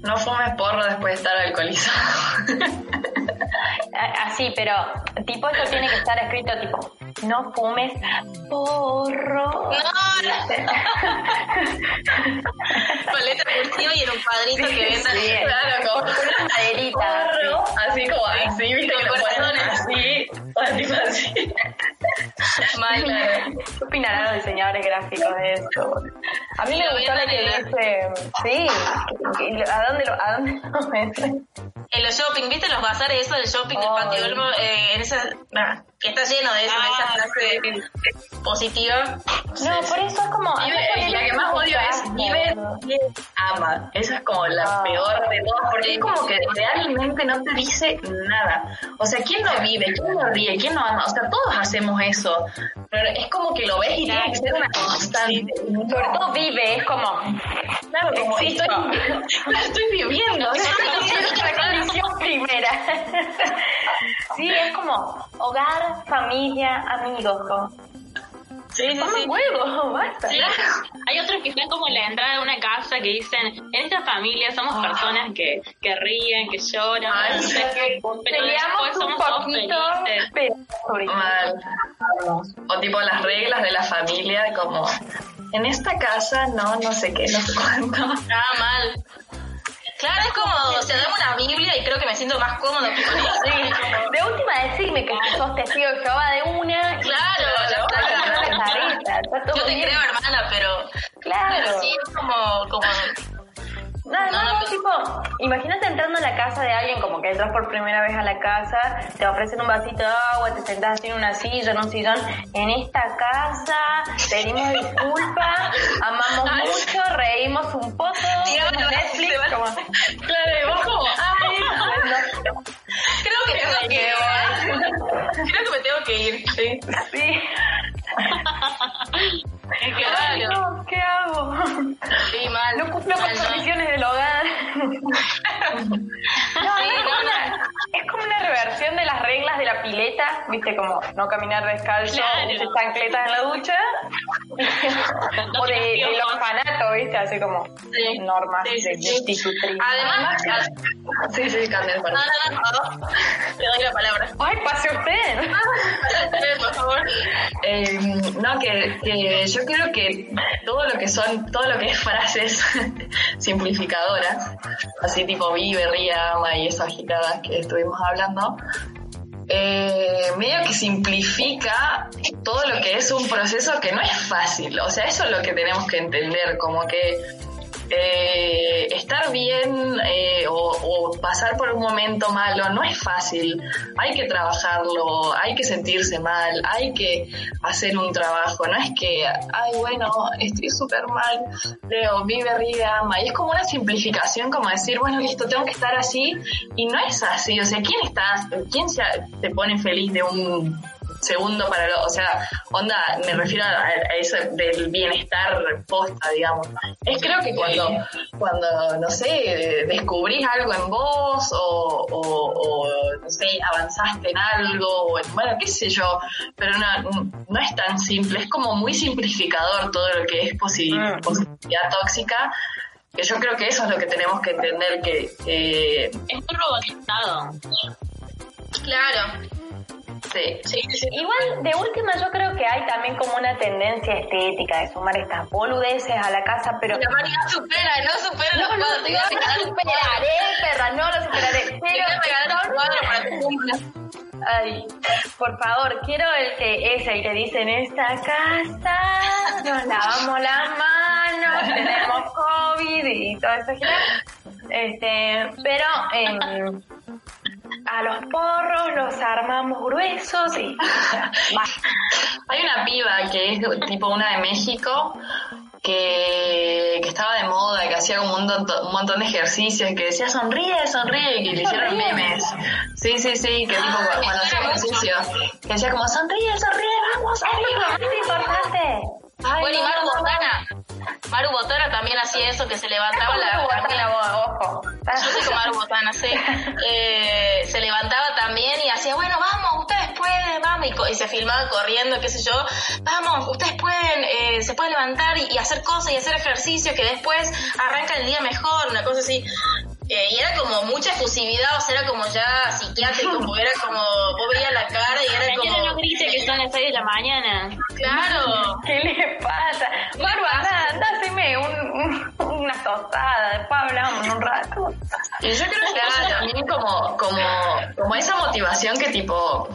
[0.00, 1.98] No fumes porro después de estar alcoholizado.
[4.24, 4.72] Así, pero
[5.26, 6.96] tipo eso tiene que estar escrito tipo,
[7.26, 7.92] no fumes
[8.48, 9.50] porro.
[9.50, 9.70] No,
[13.10, 15.10] Con letra cursiva y en un cuadrito que venda.
[15.10, 17.30] Sí, claro, como una maderita.
[17.88, 21.54] Así como así, viste, que corazones así, así, así.
[22.78, 23.04] Mal,
[23.78, 25.94] ¿Qué opinarán los diseñadores gráficos de eso?
[26.58, 28.08] A mí me gustó la que dice,
[28.42, 28.66] sí,
[29.56, 30.94] ¿a dónde lo, a dónde lo?
[31.92, 33.78] En los shopping, ¿viste los bazares eso del shopping
[34.10, 34.44] del Olmo?
[34.58, 35.22] Eh, en esa,
[36.00, 39.18] que está lleno de eso, de esa ah, frase positiva.
[39.62, 40.54] No, por eso es como...
[40.56, 42.56] Vive, la que más odio es vive,
[43.36, 43.90] ama.
[43.92, 44.82] Esa es como la ah.
[44.82, 48.78] peor de todas, porque es como que realmente no te dice nada.
[48.98, 49.92] O sea, ¿quién no vive?
[49.92, 50.56] ¿Quién no ríe?
[50.56, 51.04] ¿Quién no ama?
[51.04, 52.46] O sea, todos hacemos eso.
[52.88, 55.54] Pero es como que lo ves y tiene que ser una constante.
[55.56, 57.20] Sobre todo vive, es como...
[57.90, 58.66] Claro, como estoy,
[59.64, 60.52] estoy viviendo.
[60.54, 62.70] Es una condición primera.
[64.36, 67.72] sí, es como hogar, familia, amigos.
[68.72, 69.28] Sí, sí, sí.
[69.28, 70.28] huevos, basta.
[70.28, 74.00] Hay otros que están como en la entrada de una casa que dicen, en esta
[74.02, 74.82] familia somos Ah.
[74.82, 79.16] personas que, que ríen, que lloran, Ay, no sé qué, pero después Peleamos un somos
[79.18, 80.30] todos poquito, felices.
[80.32, 80.54] pero.
[82.68, 84.88] O tipo las reglas de la familia, como
[85.52, 88.04] en esta casa no, no sé qué, no sé cuánto.
[88.32, 89.04] Ah, mal.
[90.00, 92.88] Claro, es como, o sea, dame una Biblia y creo que me siento más cómodo
[92.94, 93.40] que con eso.
[94.12, 96.98] De última, decirme que sos testigo de Jehová de una.
[97.00, 99.20] Claro, ya está,
[99.54, 101.54] Yo te creo, hermana, pero, Claro.
[101.64, 102.32] pero sí, es como,
[102.70, 102.82] como,
[104.10, 104.90] No, no, tipo,
[105.38, 108.38] imagínate entrando a la casa de alguien, como que entras por primera vez a la
[108.40, 108.78] casa,
[109.16, 112.16] te ofrecen un vasito de agua, te sentás así en una silla, en un sillón.
[112.52, 113.76] En esta casa
[114.28, 118.14] pedimos disculpas, amamos mucho, reímos un poco,
[118.46, 119.64] vemos Netflix, va- como,
[120.26, 121.04] claro, y vos como,
[121.40, 121.58] ay,
[122.04, 122.62] no,
[123.22, 124.14] creo que tengo que ir.
[125.32, 126.80] Creo que me tengo que ir, sí.
[127.12, 127.40] sí,
[129.82, 131.54] Ay, claro, no, ¿qué hago?
[132.30, 132.76] sí, mal.
[132.78, 133.44] No cumplo con las no.
[133.48, 134.44] condiciones del hogar.
[136.54, 137.59] No, no, Sí, como no,
[140.04, 140.16] de
[140.48, 142.72] viste, como no caminar descalzo, Claro.
[142.74, 143.74] chancletas en la ducha,
[145.60, 148.18] o de, del orfanato, viste, así como Sí.
[148.20, 149.24] normas Sí, sí, de sí.
[149.26, 149.84] disciplina.
[149.88, 152.16] Además, ad- Sí, sí, Candel, no, no,
[152.50, 153.08] no, no,
[153.56, 154.28] te doy la palabra.
[154.38, 155.50] Ay, pase usted.
[156.58, 157.02] Por favor.
[157.64, 157.98] Eh,
[158.40, 160.32] no, que, que yo creo que
[160.64, 162.64] todo lo que son, todo lo que es frases
[163.38, 164.56] simplificadoras,
[165.02, 168.56] así tipo vive, ría, ama y esas agitadas que estuvimos hablando,
[169.50, 172.08] eh, medio que simplifica
[172.44, 174.78] todo lo que es un proceso que no es fácil.
[174.80, 177.18] O sea, eso es lo que tenemos que entender, como que
[177.90, 183.60] eh, estar bien eh, o, pasar por un momento malo no es fácil.
[183.98, 187.30] Hay que trabajarlo, hay que sentirse mal, hay que
[187.62, 188.66] hacer un trabajo.
[188.66, 191.44] No es que, ay, bueno, estoy súper mal,
[191.88, 193.20] Leo, vive, ríe, ama.
[193.20, 196.34] Y es como una simplificación, como decir, bueno, listo, tengo que estar así.
[196.76, 197.58] Y no es así.
[197.60, 199.02] O sea, ¿quién está, quién se,
[199.40, 200.80] te pone feliz de un
[201.20, 206.68] segundo para lo, o sea, onda, me refiero a, a eso del bienestar posta, digamos.
[207.04, 207.88] Es creo que cuando,
[208.38, 212.88] cuando, no sé, descubrís algo en vos o, o, o,
[213.22, 216.18] no sé, avanzaste en algo, o en- bueno, qué sé yo,
[216.56, 217.10] pero no,
[217.48, 221.20] no es tan simple, es como muy simplificador todo lo que es posi- Mm.
[221.20, 222.52] positividad tóxica,
[223.14, 226.56] que yo creo que eso es lo que tenemos que entender, que eh, Es muy
[226.56, 227.50] robotizado.
[228.84, 229.48] Claro.
[230.32, 231.08] Sí, Sí, sí, sí.
[231.12, 235.48] Igual, de última, yo creo que hay también como una tendencia estética de sumar estas
[235.50, 236.96] boludeces a la casa, pero...
[236.98, 239.10] La Mari no supera, no supera No, los no, cuadros.
[239.10, 239.62] No cuadro.
[239.64, 241.80] superaré, perra, no lo superaré.
[241.80, 244.00] Pero a regalar un cuadro para tu.
[244.46, 244.86] Ay,
[245.36, 248.98] por favor, quiero el que es el que dice en esta casa
[249.64, 253.72] nos lavamos las manos, tenemos COVID y todo eso.
[254.70, 256.80] Este, pero em,
[257.90, 260.76] a los porros los armamos gruesos y.
[262.48, 265.14] Hay una piba que es tipo una de México
[265.82, 270.06] que, que estaba de moda, que hacía como un, don- un montón de ejercicios, que
[270.06, 272.44] decía sonríe, sonríe, y que le hicieron memes.
[272.96, 275.14] Sí, sí, sí, que tipo Ah, cuando hacía ejercicio,
[275.62, 279.00] que decía como sonríe, sonríe, vamos, Es lo más importante.
[279.44, 280.18] Ay, Bueno, y.
[280.18, 280.66] Botana.
[281.30, 283.66] Maru Botana también hacía eso, que se levantaba la...
[283.96, 284.10] la
[284.46, 284.82] ojo.
[284.82, 286.28] Yo soy como Maru Botana, sí.
[286.88, 290.86] Eh, se levantaba también y hacía, bueno, vamos, ustedes pueden, vamos.
[290.86, 292.52] Y, y se filmaba corriendo, qué sé yo.
[293.02, 297.04] Vamos, ustedes pueden, eh, se pueden levantar y, y hacer cosas y hacer ejercicio que
[297.04, 299.44] después arranca el día mejor, una cosa así.
[300.12, 304.00] Eh, y era como mucha efusividad, o sea, era como ya psiquiátrico, porque era como,
[304.36, 305.96] vos veías la cara y era Mañana no como...
[306.00, 307.70] grite que son las 6 de la mañana.
[307.94, 308.76] Claro.
[308.84, 309.86] ¿Qué le pasa?
[310.18, 314.94] Maru, anda, anda, haceme un, un- una tostada, después hablamos un rato.
[315.42, 317.38] Y yo creo que era también como, como,
[317.96, 319.68] como esa motivación que tipo,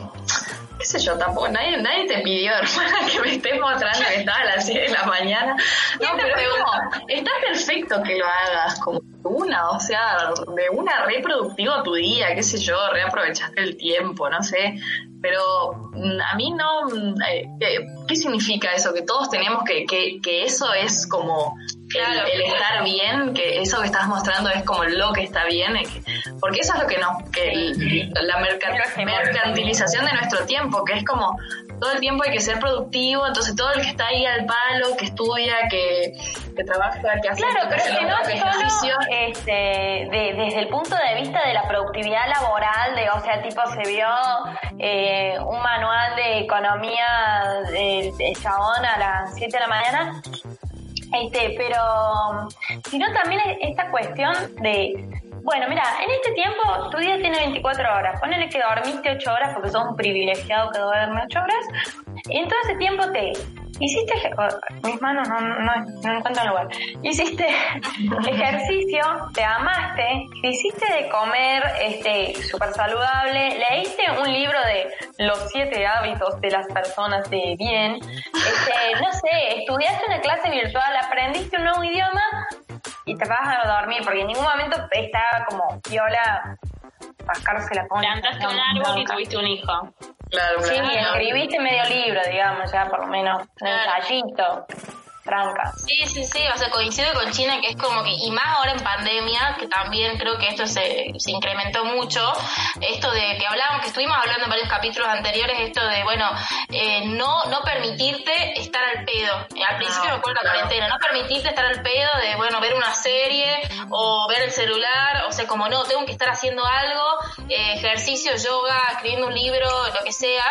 [0.86, 4.38] qué sé yo, tampoco, nadie, nadie te pidió, hermana, que me estés mostrando que estaba
[4.38, 5.56] a las 6 de la mañana.
[6.00, 10.70] No, ¿Quién te pero como, está perfecto que lo hagas, como una, o sea, de
[10.78, 14.76] una reproductivo tu día, qué sé yo, reaprovechaste el tiempo, no sé.
[15.24, 15.42] Pero
[15.94, 18.94] mm, a mí no, mm, eh, ¿qué, qué significa eso?
[18.94, 21.58] Que todos tenemos que, que, que eso es como
[21.98, 22.28] Claro.
[22.32, 26.02] el, estar bien, que eso que estás mostrando es como lo que está bien, que-
[26.40, 30.84] porque eso es lo que nos, que el- la merca- que mercantilización de nuestro tiempo,
[30.84, 31.38] que es como
[31.80, 34.96] todo el tiempo hay que ser productivo, entonces todo el que está ahí al palo,
[34.98, 36.14] que estudia, que,
[36.56, 41.22] que trabaja, que hace Claro, pero que que no solo, este, desde el punto de
[41.22, 44.08] vista de la productividad laboral, de, o sea, tipo se vio
[44.80, 47.06] eh, un manual de economía
[47.70, 50.22] de, de chabón a las 7 de la mañana,
[51.14, 52.48] este, pero
[52.90, 54.94] sino también esta cuestión de
[55.46, 58.20] bueno, mira, en este tiempo tu día tiene 24 horas.
[58.20, 61.66] Ponele que dormiste 8 horas porque sos un privilegiado que duerme 8 horas.
[62.30, 63.34] En todo ese tiempo te
[63.80, 64.14] hiciste,
[64.84, 66.68] mis manos no, no, no encuentran lugar,
[67.02, 67.48] hiciste
[68.28, 69.02] ejercicio,
[69.34, 76.40] te amaste, hiciste de comer este súper saludable, leíste un libro de los siete hábitos
[76.42, 81.84] de las personas de bien, este, no sé, estudiaste una clase virtual, aprendiste un nuevo
[81.84, 82.22] idioma
[83.06, 86.58] y te vas a dormir, porque en ningún momento estaba como viola
[87.26, 88.10] rascarse la poncha.
[88.14, 89.94] Plantaste un árbol y tuviste un hijo.
[90.30, 94.66] Claro, sí, escribiste medio libro, digamos, ya por lo menos, un ensayito.
[95.78, 98.74] Sí, sí, sí, o sea, coincido con China que es como que, y más ahora
[98.74, 102.22] en pandemia, que también creo que esto se, se incrementó mucho,
[102.80, 106.30] esto de que hablábamos, que estuvimos hablando en varios capítulos anteriores, esto de, bueno,
[106.70, 109.36] eh, no, no permitirte estar al pedo.
[109.68, 112.94] Al principio me acuerdo la cuarentena, no permitirte estar al pedo de, bueno, ver una
[112.94, 117.04] serie o ver el celular, o sea, como no, tengo que estar haciendo algo,
[117.50, 120.46] eh, ejercicio, yoga, escribiendo un libro, lo que sea,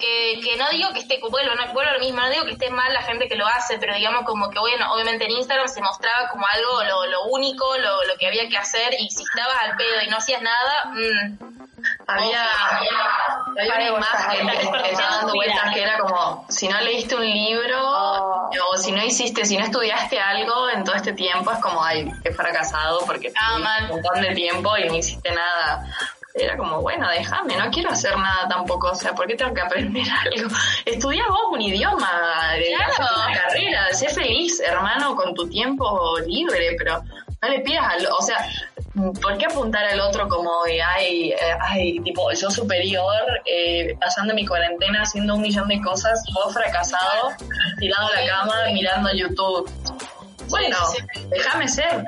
[0.00, 2.70] que, que no digo que esté, bueno, no, bueno, lo mismo, no digo que esté
[2.70, 5.80] mal la gente que lo hace, pero digamos como que, bueno, obviamente en Instagram se
[5.80, 9.56] mostraba como algo, lo, lo único, lo, lo que había que hacer, y si estabas
[9.62, 11.50] al pedo y no hacías nada, mmm,
[12.06, 12.44] había,
[13.58, 14.48] había, una imagen
[14.82, 18.50] que estaba dando vueltas que era como, si no leíste un libro, oh.
[18.70, 22.10] o si no hiciste, si no estudiaste algo en todo este tiempo, es como, ay,
[22.24, 25.84] he fracasado porque ah, un montón de tiempo y no hiciste nada
[26.40, 29.60] era como, bueno, déjame, no quiero hacer nada tampoco, o sea, ¿por qué tengo que
[29.60, 30.48] aprender algo?
[30.84, 32.10] Estudia vos un idioma,
[32.76, 33.14] claro.
[33.26, 37.02] una carrera, sé feliz, hermano, con tu tiempo libre, pero
[37.42, 38.48] no le pidas al, o sea,
[39.20, 44.34] ¿por qué apuntar al otro como de, ay, eh, ay, tipo, yo superior, eh, pasando
[44.34, 47.30] mi cuarentena haciendo un millón de cosas, vos fracasado,
[47.78, 49.70] tirado a la cama, mirando YouTube?
[50.48, 50.76] Bueno,
[51.30, 52.04] déjame ser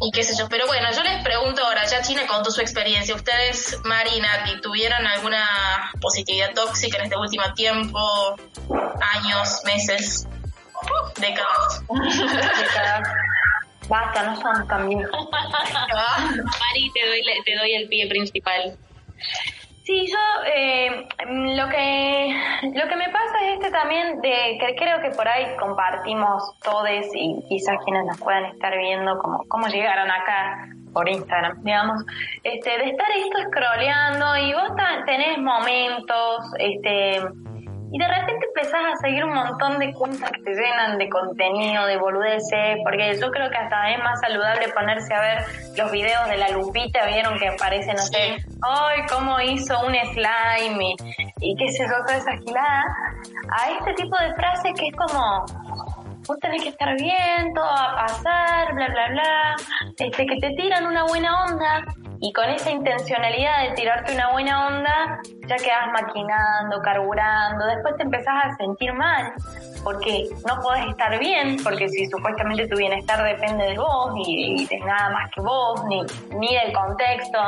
[0.00, 0.48] y qué sé yo.
[0.48, 3.14] Pero bueno, yo les pregunto ahora, ya China contó su experiencia.
[3.14, 4.28] ¿Ustedes, Marina,
[4.62, 7.98] tuvieron alguna positividad tóxica en este último tiempo?
[9.14, 10.26] Años, meses,
[11.20, 11.82] décadas.
[11.88, 13.08] décadas.
[13.88, 15.00] Basta, no son también.
[15.12, 18.76] Mari, te doy, te doy el pie principal.
[19.84, 20.18] Sí, yo
[20.52, 21.06] eh,
[21.54, 22.05] lo que
[22.74, 26.88] lo que me pasa es este también de que creo que por ahí compartimos todos
[27.14, 32.04] y quizás quienes nos puedan estar viendo como cómo llegaron acá por Instagram, digamos,
[32.42, 34.70] este de estar esto scrolleando y vos
[35.04, 37.20] tenés momentos, este
[37.96, 41.86] y de repente empezás a seguir un montón de cuentas que te llenan de contenido,
[41.86, 45.38] de boludeces, porque yo creo que hasta es más saludable ponerse a ver
[45.78, 50.94] los videos de la Lupita, vieron que aparece, no sé, ay, cómo hizo un slime
[51.40, 52.84] y, qué sé yo, toda esa gilada,
[53.50, 55.46] a este tipo de frases que es como,
[56.26, 59.54] vos tenés que estar bien, todo va a pasar, bla, bla, bla,
[59.96, 61.82] este, que te tiran una buena onda
[62.20, 68.02] y con esa intencionalidad de tirarte una buena onda, ya quedas maquinando, carburando, después te
[68.02, 69.32] empezás a sentir mal,
[69.84, 74.78] porque no podés estar bien, porque si supuestamente tu bienestar depende de vos y, de
[74.80, 76.02] nada más que vos, ni,
[76.38, 77.38] ni del contexto,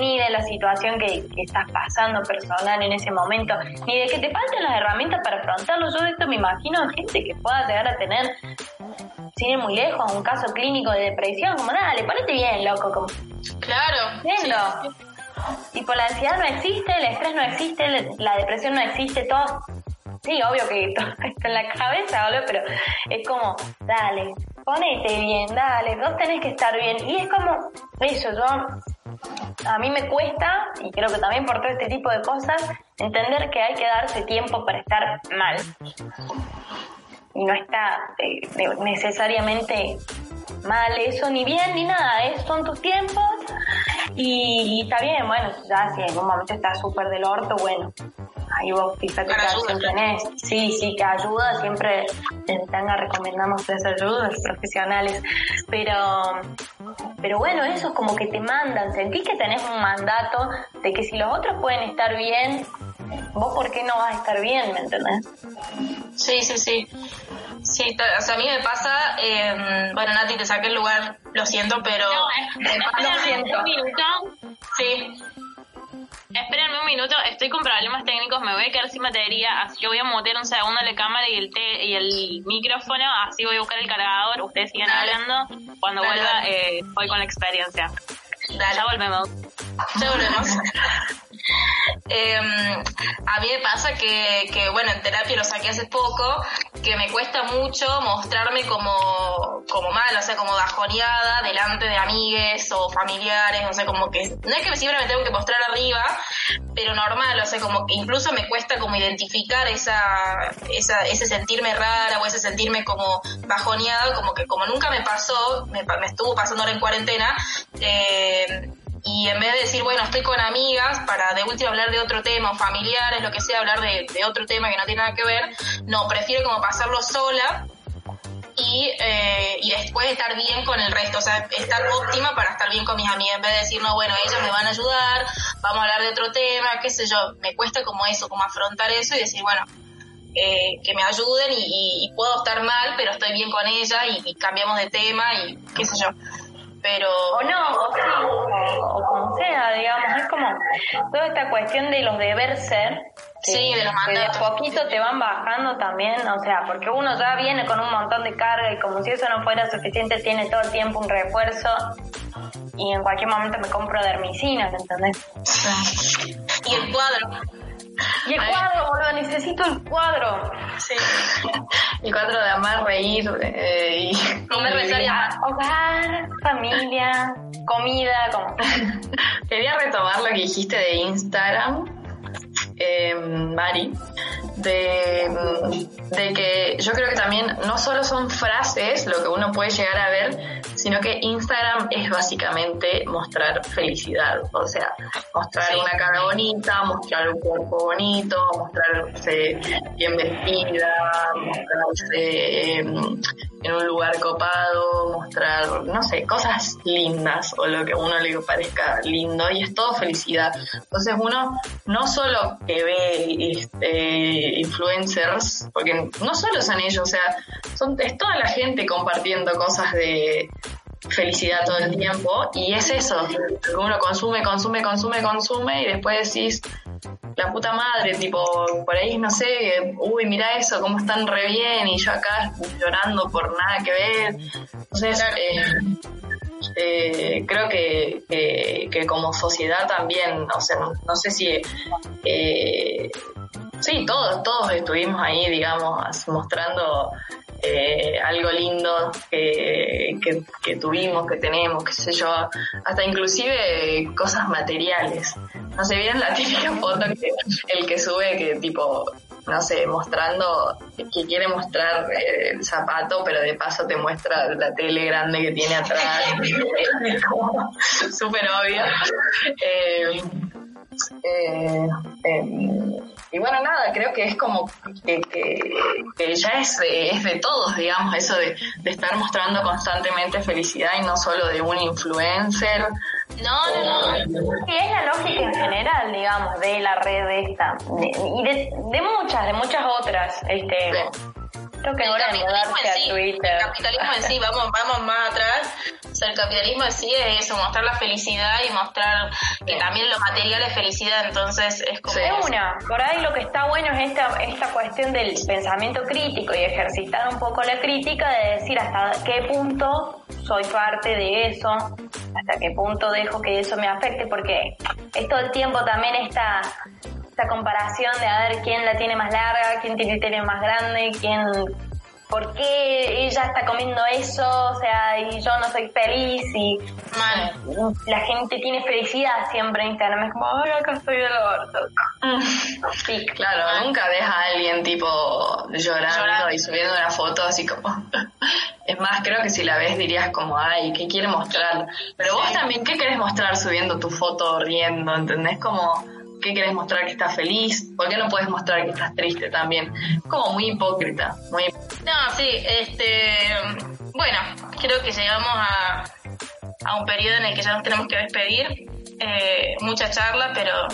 [0.00, 3.54] ni de la situación que, que, estás pasando personal en ese momento,
[3.86, 5.88] ni de que te falten las herramientas para afrontarlo.
[5.90, 8.26] Yo de esto me imagino gente que pueda llegar a tener
[9.36, 12.90] sin ir muy lejos, un caso clínico de depresión, como dale, ponete bien, loco.
[12.90, 13.06] Como,
[13.60, 14.22] claro.
[14.24, 14.56] Viendo.
[14.84, 15.15] Y
[15.86, 19.64] por la ansiedad no existe, el estrés no existe, la depresión no existe, todo.
[20.22, 22.62] Sí, obvio que todo está en la cabeza, pero
[23.10, 24.34] es como, dale,
[24.64, 26.96] ponete bien, dale, vos tenés que estar bien.
[27.08, 27.70] Y es como,
[28.00, 32.20] eso, yo, a mí me cuesta, y creo que también por todo este tipo de
[32.22, 32.62] cosas,
[32.98, 35.56] entender que hay que darse tiempo para estar mal
[37.34, 38.40] y no está eh,
[38.80, 39.98] necesariamente
[40.64, 43.24] mal eso, ni bien ni nada, es, son tus tiempos
[44.14, 47.92] y, está bien, bueno, ya si en algún momento estás súper del orto, bueno,
[48.56, 50.22] ahí vos fíjate que acción tenés.
[50.36, 52.06] Sí, sí, que ayuda, siempre
[52.46, 55.22] en Tanga recomendamos esa ayuda, los profesionales,
[55.68, 55.94] pero,
[57.20, 60.48] pero bueno, eso es como que te mandan, sentís que tenés un mandato
[60.82, 62.66] de que si los otros pueden estar bien,
[63.34, 65.28] vos por qué no vas a estar bien, ¿me entendés?
[66.14, 66.88] Sí, sí, sí.
[67.68, 71.46] Sí, o sea, a mí me pasa, eh, bueno, Nati, te saqué el lugar, lo
[71.46, 72.06] siento, pero...
[72.58, 72.70] No,
[73.02, 73.64] lo siento.
[74.76, 75.14] Sí.
[76.32, 79.86] Espérenme un minuto, estoy con problemas técnicos, me voy a quedar sin batería, así que
[79.86, 83.60] voy a mutear un segundo la cámara y el y el micrófono, así voy a
[83.60, 85.48] buscar el cargador, ustedes siguen hablando,
[85.80, 87.90] cuando vuelva eh, voy con la experiencia.
[88.48, 89.28] Ya volvemos.
[90.00, 90.48] Ya volvemos.
[92.08, 92.36] Eh,
[93.26, 96.44] a mí me pasa que, que, bueno, en terapia lo saqué hace poco,
[96.82, 102.70] que me cuesta mucho mostrarme como, como mal, o sea, como bajoneada delante de amigues
[102.72, 106.04] o familiares, o sea, como que, no es que siempre me tengo que mostrar arriba,
[106.74, 111.74] pero normal, o sea, como que incluso me cuesta como identificar esa, esa ese sentirme
[111.74, 116.34] rara o ese sentirme como bajoneada, como que como nunca me pasó, me, me estuvo
[116.34, 117.36] pasando ahora en cuarentena,
[117.80, 118.70] eh,
[119.06, 122.22] y en vez de decir, bueno, estoy con amigas para de último hablar de otro
[122.22, 125.24] tema, o familiares, lo que sea, hablar de, otro tema que no tiene nada que
[125.24, 125.44] ver,
[125.84, 127.68] no, prefiero como pasarlo sola
[128.56, 132.68] y, eh, y después estar bien con el resto, o sea, estar óptima para estar
[132.68, 135.26] bien con mis amigas, en vez de decir, no, bueno, ellas me van a ayudar,
[135.60, 138.90] vamos a hablar de otro tema, qué sé yo, me cuesta como eso, como afrontar
[138.90, 139.62] eso y decir, bueno,
[140.34, 144.78] eh, que me ayuden y, puedo estar mal, pero estoy bien con ella y cambiamos
[144.78, 146.08] de tema y qué sé yo
[146.86, 147.08] pero...
[147.34, 148.00] O no, o sí,
[148.80, 150.46] o, como sea, digamos, es como
[151.12, 153.02] toda esta cuestión de los deber ser,
[153.42, 154.40] Sí, de los mandatos.
[154.40, 158.24] De poquito te van bajando también, o sea, porque uno ya viene con un montón
[158.24, 161.68] de carga y como si eso no fuera suficiente, tiene todo el tiempo un refuerzo
[162.76, 165.30] y en cualquier momento me compro dermicina, ¿entendés?
[166.64, 167.65] y el cuadro.
[168.26, 170.50] Y el cuadro, boludo, necesito el cuadro.
[170.78, 170.94] Sí.
[172.02, 175.08] El cuadro de amar, reír eh, y comer, rezar y
[175.42, 177.34] Hogar, familia,
[177.66, 178.56] comida, como.
[179.48, 181.84] Quería retomar lo que dijiste de Instagram,
[182.76, 183.92] eh, Mari,
[184.56, 185.30] de,
[186.10, 189.96] de que yo creo que también no solo son frases lo que uno puede llegar
[189.96, 194.94] a ver, sino que Instagram es básicamente mostrar felicidad, o sea,
[195.34, 199.58] mostrar una cara bonita, mostrar un cuerpo bonito, mostrarse
[199.96, 200.94] bien vestida,
[201.34, 203.20] mostrarse em,
[203.64, 208.38] en un lugar copado, mostrar, no sé, cosas lindas o lo que a uno le
[208.42, 210.52] parezca lindo y es todo felicidad.
[210.72, 217.36] Entonces uno no solo que ve este, influencers, porque no solo son ellos, o sea,
[217.74, 220.48] son, es toda la gente compartiendo cosas de
[221.08, 223.16] felicidad todo el tiempo y es eso,
[223.78, 226.62] uno consume, consume, consume, consume y después decís,
[227.36, 228.42] la puta madre, tipo,
[228.84, 233.28] por ahí no sé, uy, mira eso, cómo están re bien y yo acá llorando
[233.30, 234.36] por nada que ver.
[234.72, 235.62] Entonces, eh,
[236.76, 241.60] eh, creo que, que, como sociedad también, o sea, no, sé si...
[242.24, 243.10] Eh,
[243.80, 247.12] sí, todos, todos estuvimos ahí, digamos, mostrando
[247.62, 250.18] eh, algo lindo que,
[250.62, 252.28] que, tuvimos, que tenemos, qué sé yo,
[252.84, 255.34] hasta inclusive cosas materiales.
[255.76, 257.30] No sé, bien la típica foto que
[257.78, 259.04] el que sube que tipo,
[259.46, 264.74] no sé, mostrando, que quiere mostrar eh, el zapato, pero de paso te muestra la
[264.74, 266.24] tele grande que tiene atrás,
[268.18, 268.82] súper obvio.
[269.62, 270.22] Eh,
[271.22, 271.88] eh,
[272.24, 272.96] em,
[273.32, 274.70] y bueno, nada, creo que es como
[275.04, 280.90] que, que, ya es de, es de todos, digamos, eso de, estar mostrando constantemente felicidad
[280.98, 282.86] y no solo de un influencer.
[283.42, 284.50] No, no, no.
[284.66, 287.76] Y es la lógica en general, digamos, de la red esta.
[288.00, 290.42] y de, muchas, de muchas otras.
[290.48, 290.92] Este,
[291.86, 295.74] Creo que ahora capitalismo en sí, El capitalismo en sí, vamos, vamos más atrás.
[296.10, 299.30] O sea, el capitalismo en sí es eso, mostrar la felicidad y mostrar
[299.64, 302.18] que también lo material es felicidad, entonces es como...
[302.18, 306.54] Es una, por ahí lo que está bueno es esta, esta cuestión del pensamiento crítico
[306.54, 311.70] y ejercitar un poco la crítica de decir hasta qué punto soy parte de eso,
[311.70, 314.76] hasta qué punto dejo que eso me afecte, porque
[315.14, 316.62] es todo el tiempo también esta
[317.36, 320.58] esta comparación de a ver quién la tiene más larga, quién tiene el tele más
[320.58, 321.44] grande, quién
[322.30, 326.78] por qué ella está comiendo eso, o sea, y yo no soy feliz y
[328.06, 331.78] la gente tiene felicidad siempre en Instagram, es como, ay, acá estoy del orto.
[333.04, 335.06] Sí, claro, nunca ves a alguien tipo
[335.72, 337.88] llorando, y subiendo una foto así como...
[338.86, 341.86] es más, creo que si la ves dirías como, ay, ¿qué quiere mostrar?
[342.16, 345.14] Pero vos también, ¿qué querés mostrar subiendo tu foto riendo?
[345.14, 345.60] ¿Entendés?
[345.60, 346.15] Como
[346.46, 347.86] qué querés mostrar que estás feliz?
[347.96, 349.92] ¿Por qué no puedes mostrar que estás triste también?
[350.28, 351.34] Como muy hipócrita.
[351.50, 351.64] Muy...
[352.04, 353.48] No, sí, este.
[354.14, 354.38] Bueno,
[354.80, 356.04] creo que llegamos a,
[356.84, 358.86] a un periodo en el que ya nos tenemos que despedir.
[359.18, 360.88] Eh, mucha charla, pero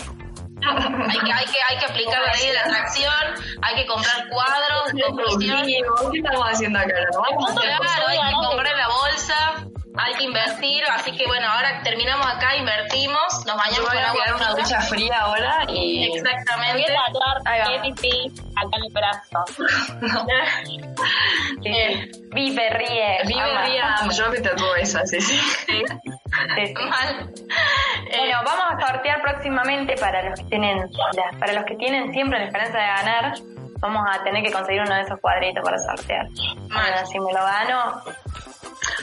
[0.65, 3.13] hay que, hay que, hay que aplicar la ley de la atracción,
[3.61, 5.65] hay que comprar cuadros, conclusión.
[5.65, 6.93] ¿Qué estamos haciendo acá?
[7.11, 9.67] Claro, hay que comprar la bolsa.
[9.95, 14.35] Hay que invertir, así que bueno, ahora terminamos acá, invertimos, nos bañamos con agua a
[14.35, 16.11] una ducha fría ahora y...
[16.15, 16.73] Exactamente.
[16.73, 17.73] Voy a
[18.55, 19.45] acá en el brazo.
[21.65, 23.17] eh, vive, ríe.
[23.25, 23.81] Vive, ríe,
[24.15, 25.37] yo me tatúo esa, sí, sí.
[25.67, 25.83] sí.
[26.89, 27.29] Mal.
[28.09, 30.89] Bueno, vamos a sortear próximamente para los que tienen,
[31.39, 33.33] para los que tienen siempre la esperanza de ganar.
[33.79, 36.27] Vamos a tener que conseguir uno de esos cuadritos para sortear.
[36.27, 38.01] Bueno, si me lo gano,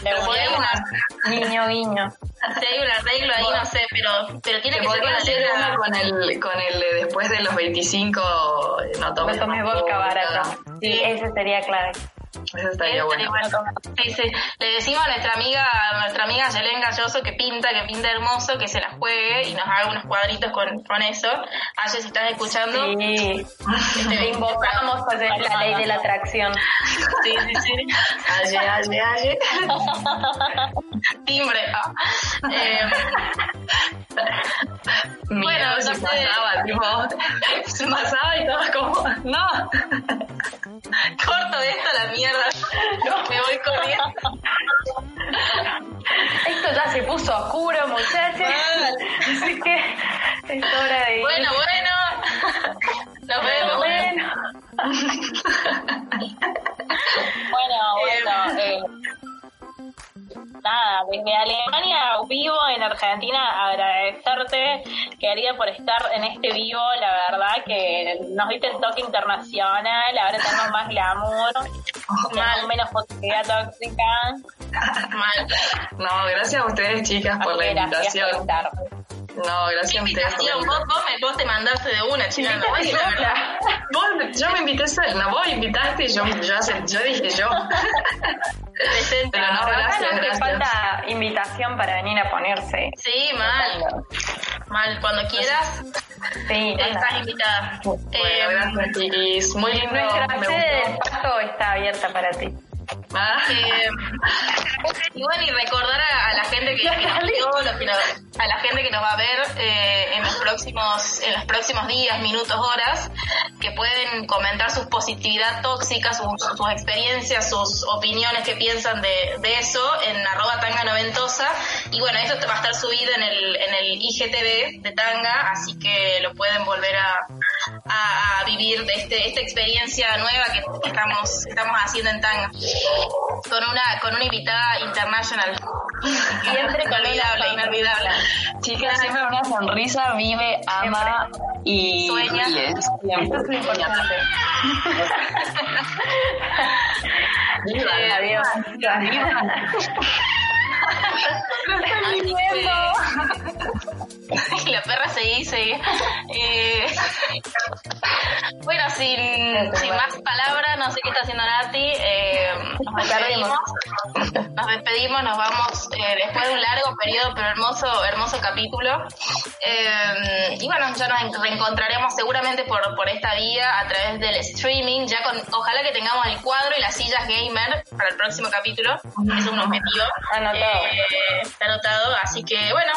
[0.03, 0.65] le podemos
[1.29, 2.11] guiño, guiño.
[2.59, 5.77] Si hay un arreglo ahí, no sé, pero, pero tiene que ser con hacer una
[5.77, 8.21] con el, con el de después de los 25,
[9.01, 10.59] no tomes, no tomes vodka barato.
[10.81, 11.93] Sí, ese sería clave.
[12.33, 13.33] Eso estaría bueno.
[14.59, 18.57] Le decimos a nuestra amiga, a nuestra amiga Yelén Galloso que pinta, que pinta hermoso,
[18.59, 21.29] que se la juegue y nos haga unos cuadritos con, con eso.
[21.77, 22.85] Aye, si estás escuchando.
[22.99, 23.47] Sí.
[23.99, 26.55] Este, invocamos pues, la ley de la atracción.
[27.23, 27.73] Sí, sí, sí.
[28.45, 29.39] Aye, aye, aye.
[31.25, 31.61] Timbre.
[31.75, 31.93] Ah.
[32.53, 32.91] Eh,
[35.31, 36.83] bueno, no se pasaba, tipo,
[37.67, 39.71] se pasaba y estaba como, no.
[40.83, 42.47] Corto esto a la mierda.
[43.05, 43.17] No.
[43.29, 44.05] Me voy corriendo.
[46.47, 48.49] Esto ya se puso oscuro, muchachos.
[49.21, 49.77] Así que
[50.49, 51.21] es hora de.
[51.21, 51.91] Bueno, bueno.
[53.27, 53.77] Nos vemos.
[53.77, 54.33] Bueno.
[57.51, 58.33] bueno, bueno.
[58.59, 58.81] Eh,
[60.71, 64.83] nada, desde Alemania vivo en Argentina, agradecerte,
[65.19, 66.81] querida, por estar en este vivo.
[67.01, 71.53] La verdad que nos diste el toque internacional, ahora tenemos más glamour,
[72.35, 72.67] Mal.
[72.69, 74.05] menos positividad tóxica.
[75.11, 75.47] Mal.
[75.99, 78.29] No, gracias a ustedes, chicas, por la invitación.
[79.37, 80.37] No, gracias a ustedes.
[80.37, 82.57] Vos, vos, me, vos te mandaste de una, chica.
[82.57, 82.93] No, voy
[83.93, 86.55] vos, yo me invité sola, no, vos invitaste y yo, yo,
[86.87, 87.49] yo dije yo.
[89.31, 92.91] Pero no, gracias, falta invitación para venir a ponerse.
[92.97, 94.05] Sí, mal.
[94.69, 95.83] Mal, cuando quieras.
[96.49, 97.81] Sí, estás invitada.
[97.85, 99.91] Bueno, eh, gracias, Muy lindo.
[99.91, 102.55] Nuestra sede del paso está abierta para ti.
[103.15, 103.43] Ah.
[103.51, 103.89] Eh,
[105.15, 109.11] y bueno, y recordar a, la gente que, nos a la gente que nos va
[109.11, 113.11] a ver eh, en los próximos en los próximos días, minutos, horas,
[113.61, 116.33] que pueden comentar su positividad tóxica, sus,
[116.73, 121.49] experiencias, sus opiniones que piensan de, de eso en arroba tanga noventosa.
[121.91, 125.79] Y bueno, esto va a estar subido en el, en el IGTV de Tanga, así
[125.79, 127.27] que lo pueden volver a,
[128.61, 132.51] vivir de este, esta experiencia nueva que estamos, estamos haciendo en Tanga
[133.49, 135.57] con una con una invitada internacional.
[136.43, 138.11] Siempre inolvidable, inolvidable.
[138.61, 141.31] Chicas, siempre una sonrisa, vive, ama
[141.65, 142.47] y sueña.
[142.47, 144.15] Esto es lo importante.
[147.65, 148.49] Viva, eh, adiós.
[154.67, 155.73] y la perra seguía y
[156.33, 156.87] Eh,
[158.65, 161.93] bueno, sin, sin, más palabras, no sé qué está haciendo Nati.
[161.97, 163.59] Eh, nos despedimos.
[164.55, 169.07] Nos despedimos, nos vamos eh, después de un largo periodo, pero hermoso, hermoso capítulo.
[169.67, 175.07] Eh, y bueno, ya nos reencontraremos seguramente por, por esta vía a través del streaming.
[175.07, 178.95] Ya con, ojalá que tengamos el cuadro y las sillas gamer para el próximo capítulo.
[178.95, 180.05] Es un objetivo.
[180.33, 180.81] Anotado.
[181.43, 182.17] está anotado.
[182.23, 182.93] Así que bueno,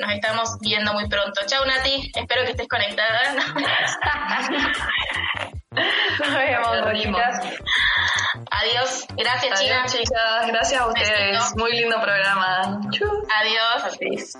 [0.00, 1.40] nos estamos viendo muy pronto.
[1.46, 3.20] Chao Nati, espero que estés conectada.
[5.72, 7.40] Nos vemos, chicas.
[8.50, 9.06] Adiós.
[9.16, 9.92] Gracias, chicas.
[9.92, 10.46] chicas.
[10.48, 11.56] Gracias a ustedes.
[11.56, 12.80] Muy lindo programa.
[13.40, 13.84] Adiós.
[13.84, 14.32] Adiós.